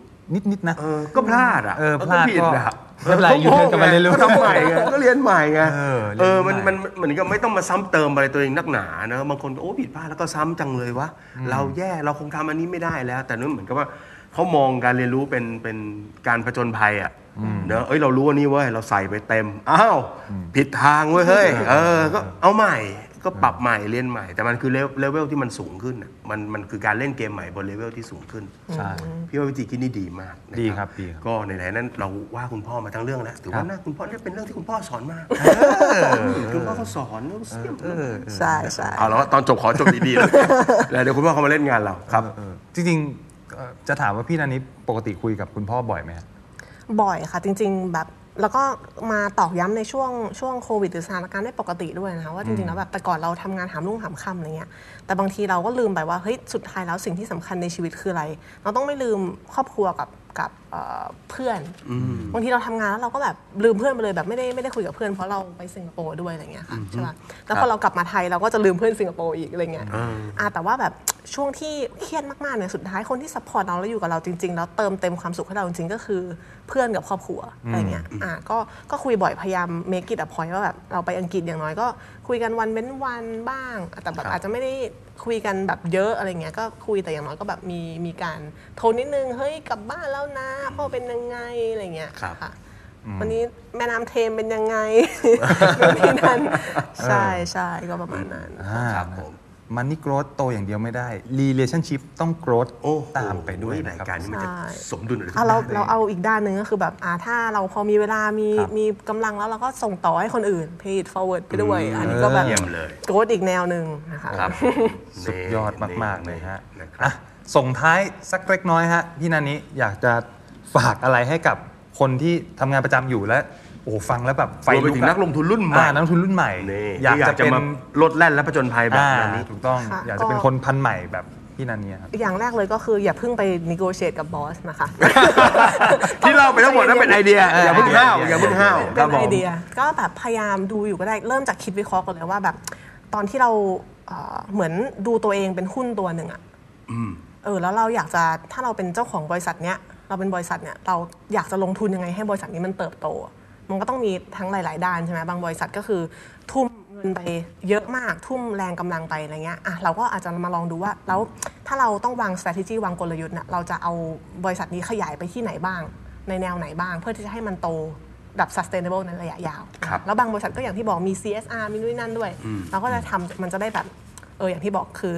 [0.50, 2.74] นิดๆนะเออก็พลาดอะเออพลาดผิดก็อะ
[3.04, 11.08] ไม่เป็นไรอยู่เทิร์นกลับมาเรียนรู้ก็ทำใหม่ไงก็เรียนใหม่ไงเออเรียนเออมันใหม่มันมันเหมือนกับไม่ต้องมาซ้ำเติมอะไรตัวเองนักหนานะบางคนก็โอ้ผิดพลาดแล้วก็ซ้ำจังเลยวะ
[11.50, 13.86] เราแย่เราคงทำอันนี้ไม่ได้แล้ว แต่นั่นเหมือนกับว่า
[14.34, 15.76] เขามองการเรียนรู้เป็นเป็น
[16.28, 17.10] การผจญภัยอะ
[17.68, 19.96] เนอะเอ้ยเรารู้ว่านี่เว้ยเราใส่ไปเต็มอ้าว
[20.54, 22.76] ผิดทางเว้ยเฮ้ยเออก็เอาใหม่
[23.24, 28.44] ก็ปรับใหม่เรียนใหม่ แต่มันคือเลเวลเลเวลที่มันสูงขึ้นอะมันมันคือการเล่นเกมใหม่บนเลเวลที่สูงขึ้น
[28.76, 28.88] ใช่
[29.28, 35.18] พี่ว่าวิธีคิดนี่ดีมากนะดีครับดีครับก็ในไหนๆนั้นเราว่าคุณพ่อมาทั้งเรื่องแล้วถือครัว่าบน่าคุณพ่อนี่เป็นเรื่องที่คุณพ่อสอนมา
[36.54, 40.32] คุณพ่อเขาสอนเรื่องเสี่ยมเออใช่ใช่เอาแล้วตอนจบขอจบดีๆเลย
[40.92, 46.37] แล้วเดี๋ยวคุณพ่อเขามาเล่นงานเราครับเออจริงๆเอ่อจะถามว่าพี่นันนี้ปกติคุยกับคุณพ่อบ่อยไหมฮะบ่
[47.08, 48.08] อยค่ะจริง ๆ แบบ
[48.40, 48.62] แล้วก็
[49.12, 54.70] มาตอกย้ำในช่วงช่วงโควิดหรือสถานการณ์ไม่ปกติด้วยนะคะว่าจริงๆแล้วแบบแต่ก่อนเราทำงานหามรุ่งหามค่ำอะไรเงี้ย
[55.06, 58.24] แต่บางทีเราก็ลืมไปว่าเฮ้ยสุดท้ายแล้วสิ่งที่สำคัญในชีวิตคืออะไร
[58.62, 59.18] เราต้องไม่ลืม
[59.54, 60.08] ครอบครัวกับ
[60.38, 61.60] กับเอ่อเพื่อน
[62.32, 67.14] บางทีเราทำงานแล้วเราก็แบบลืมเพื่อนไปเลยแบบไม่ได้ไม่ได้คุยกับเพื่อนเพราะเราไปสิงคโปร์ด้วยอะไรเงี้ยค่ะใช่ป่ะ
[67.46, 69.88] แล้วพอเรากลับมาไทยเราก็จะลืมเพื่อนสิงคโปร์อีกอะไรเงี้ย
[70.38, 70.92] อ่าแต่ว่าแบบ
[71.34, 76.22] ช่วงที่เครียดมากๆเนี่ยสุดท้ายคนที่ support เราแล้วอยู่กับเราจริง ๆ แล้วเติมเต็มความสุขให้เราจริงๆก็คือ
[76.68, 78.58] เพื่อนกับครอบครัวอะไรเงี้ยอ่าก็
[78.90, 81.86] ก็คุยบ่อยพยายาม make it a point ว่าแบบเราไปอังกฤษอย่างน้อยก็
[82.28, 84.72] คุยกันวันเว้นวันบ้างแต่แบบอาจจะไม่ได้
[85.24, 88.40] คุยกันแบบเยอะอะไรเงี้ยก็คุยแต่อย่างน้อยก็แบบมีมีการ
[88.76, 91.38] โทรนิดนึงเฮ้ยกลับบ้านแล้วนะพ่อเป็นยังไง
[91.70, 92.52] อะไรเงี้ยครับค่ะ
[93.20, 93.42] วันนี้
[93.76, 94.76] แม่น้ำเทมเป็นยังไง
[95.78, 96.40] นู่นนี่นั่น
[97.04, 98.50] ใช่ใช่ก็ประมาณนั้น
[98.94, 99.32] ครับผม
[99.76, 101.08] มันนี่โกรธโตอย่างเดียวไม่ได้
[101.40, 114.50] relationship ต้องโกรธโอ้โหตามไปด้วยนะรายครับ การนี้มันจะใช่สมดุลอะไรอะเราขึ้นได้เราเอาอีกด้านหนึ่งก็คือแบบอ่าถ้าเราพอมีเวลามีครับ มีกำลังแล้วเราก็ส่งต่อให้คนอื่น pay it forward ไปด้วย อันนี้ก็แบบเยี่ยมเลยโกรธอีกแนวหนึ่งนะคะ ครับ
[115.24, 115.72] สุดยอด
[116.04, 117.12] มาก ๆ เลยฮะนะครับอะ
[117.56, 118.00] ส่งท้าย
[118.30, 120.12] สักเล็กน้อยฮะพี่นันนี้อยากจะ
[120.74, 121.56] ฝากอะไรให้กับ
[121.98, 127.60] คนที่ทำงานประจำอยู่และโอ้โหฟังแล้วแบบไฟรวมไปลุกถึงอะนักลงทุนรุ่นใหม่อ่านักลงทุนรุ่นใหม่นี่อยากที่อยาจะกจะเป็นมา
[128.02, 131.24] ลดแล่นและผจญภัยแบบอ่านี้ถูกต้องค่ะอยากจะเป็นก็คนพันใหม่แบบ
[131.56, 134.88] พี่นันเนี่ยครับอย่างแรกเลยก็คืออย่าเพิ่งไป negotiate กับบอสนะคะ
[136.22, 142.56] ที่เราไปทั้งหมดนั้นเป็นไอเดีย อย่าเพิ่งห้าวอย่าเพิ่งห้าวคเป็รับนผมไอเดีย ก็แบบพยายามดูอยู่ก็ได้เริ่มจากคิดวิเคราะห์ก่อนเลยว่าแบบ
[143.14, 143.50] ตอนที่เรา
[144.06, 144.72] เอ่อเหมือน
[145.06, 146.40] ดูตัวเองเป็นหุ้นตัวหนึ่งอะ
[147.44, 148.22] เออแล้วเราอยากจะ
[148.52, 149.78] ถ้าเราเป็นเจ้าของบริษัทเนี้ย
[150.08, 150.96] เราเป็นบริษัทเนี้ยเรา
[151.34, 153.08] อยากจะลงทุนยังไงให้บริษัทนี้มันเติบโต
[153.70, 156.02] มันก็ต้องมีทั้งหลาย ๆ ด้านใช่ไหมบางบริษัทก็คือ
[156.52, 157.20] ทุ่มเงินไป
[157.68, 161.20] เยอะมากทุ่มแรงกำลังไปอะไรเงี้ยอะเราก็อาจจะมาลองดูว่าแล้ว
[161.66, 163.92] ถ้าเราต้องวาง strategy วางกลยุทธ์เนี่ยเราจะเอา
[164.44, 165.82] บริษัทนี้ขยายไปที่ไหนบ้าง
[166.28, 167.68] ในแนวไหนบ้าง เพื่อที่จะให้มันโต
[168.36, 172.30] แบบ sustainable ในระยะยาวครับแล้วบางบริษัทก็อย่างที่บอกมี CSR มีนู่นนนั่นด้วย
[172.70, 173.86] เราก็จะทำมันจะได้แบบ
[174.38, 175.14] เอออย่างที่บอกคือ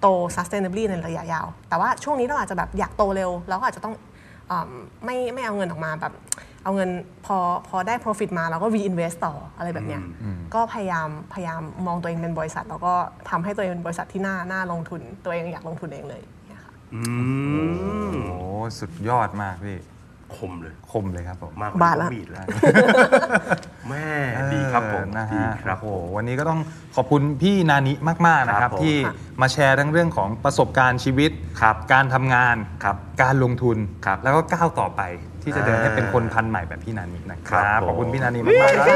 [0.00, 4.11] โต sustainably ในระยะยาว แต่ว่าช่วงนี้เราอาจจะแบบอยากโตเร็ว เราก็อาจจะต้องอม
[5.04, 6.12] ไม่ไม่เอาเงินออกมาแบบ
[6.64, 6.90] เอาเงิน
[7.26, 7.38] พอ
[7.68, 10.02] พอได้ profit มาเราก็ reinvest ต่ออะไรแบบเนี้ย
[10.54, 12.94] ก็พยายามพยายามมองตัวเองเป็นบริษัท แล้วก็
[13.30, 17.02] ทำให้ตัวเองเป็นบริษัทที่น่าน่าลงทุน ตัวเองอยากลงทุนเองเลยเนี่ยค่ะอื
[18.08, 18.44] มโอ้โห
[18.78, 19.78] สุดยอดมากพี่
[20.38, 22.46] คมเลย คมเลยครับผม มากกว่าบาทละมีดแล้ว
[23.88, 24.06] แม่
[24.54, 26.60] ดีครับผมเออนะดีฮะครับ โอ้ผโหมวันนี้ก็ต้อง
[26.96, 27.92] ขอบคุณพี่นานิ
[28.26, 28.94] มาก ๆ นะคครัรับบผม ที่
[29.40, 31.30] มาแชร์ทั้งเรื่องของประสบการณ์ชีวิต
[31.60, 33.76] ครับ การทำงานครับการลงทุน
[34.06, 35.02] ครับแล้วก็ก้าวต่อไป
[35.42, 38.88] ที่จะเดินให้อ่าเป็นคนพันใหม่แบบพี่นานินะคครัรับบ ผม ขอบคุณพี่นานิมากๆครับ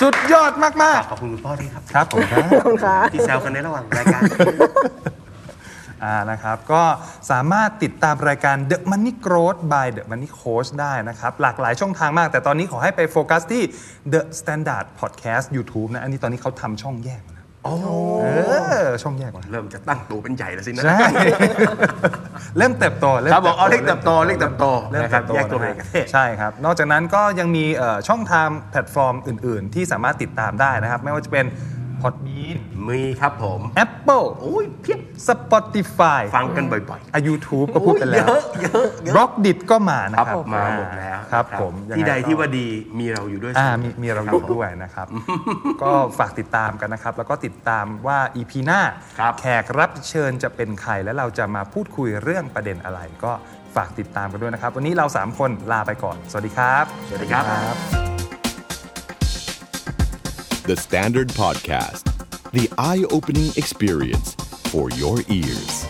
[0.00, 4.22] สุดยอดมากขอบคุณคุณพ่อด้วยครับ ๆ ครับผมครับ ขอบคุณค่ะ ที่แซวกันในระหว่างรายการ
[6.04, 6.82] อ่านะครับก็
[7.30, 13.62] สามารถติดตามรายการ The Money Growth by The Money Coach ได้นะครับ หลากหลายช่องทางมาก แต่ตอนนี้ขอให้ไปโฟกัสที่
[14.12, 17.70] The Standard Podcast YouTube นะ อันนี้ตอนนี้เขาทำช่องแยกแล้วนะเอ
[18.82, 20.98] อช่องแยกแล้วนะเริ่มจะตั้งตัวเป็นใหญ่แล้วสินะ ใช่
[22.58, 31.46] เริ่มเติบโตครับบอกเอาเล็กเติบโตเล็กเติบโตเริ่มนะครัเติบบโตแยกตัวนะเอฮะงประเทศใช่ครับ นอกจากนั้นก็ยังมีเอ่อช่องทางแพลตฟอร์มอื่น ๆ ที่สามารถติดตามได้นะครับ ไม่ว่าจะเป็น
[32.02, 32.56] Podbean
[32.88, 42.66] มีครับผม Apple โอ้ยเพียบ Spotify ฟังกันบ่อยอา YouTube ก็พูดไปแล้วโอ้ยเยอะเยอะบล็อกดิดก็มานะๆคครัรับบมาหมดแล้วครับนะผมยังที่ไงใดก็ที่ว่าดี
[42.98, 45.06] มีเราอยู่ด้วยอ่าเสมมีอมีเราอยู่ด้วยนะครับ
[45.82, 48.80] ก็ฝากติดตามกันนะครับ แล้วก็ติดตามว่า EP หน้า
[49.18, 53.32] ครับ แขกรับเชิญจะเป็นใครและเราจะมาพูดคุยเรื่องประเด็นอะไร ก็
[53.76, 57.44] ฝากติดตามกันด้วยนะครับ วันนี้เรา 3 คนลาไปก่อน สวัสดีครับ สวัสดีครับ
[57.74, 58.25] บ
[60.66, 62.02] The Standard Podcast,
[62.50, 64.34] The eye opening experience
[64.70, 65.86] for your ears.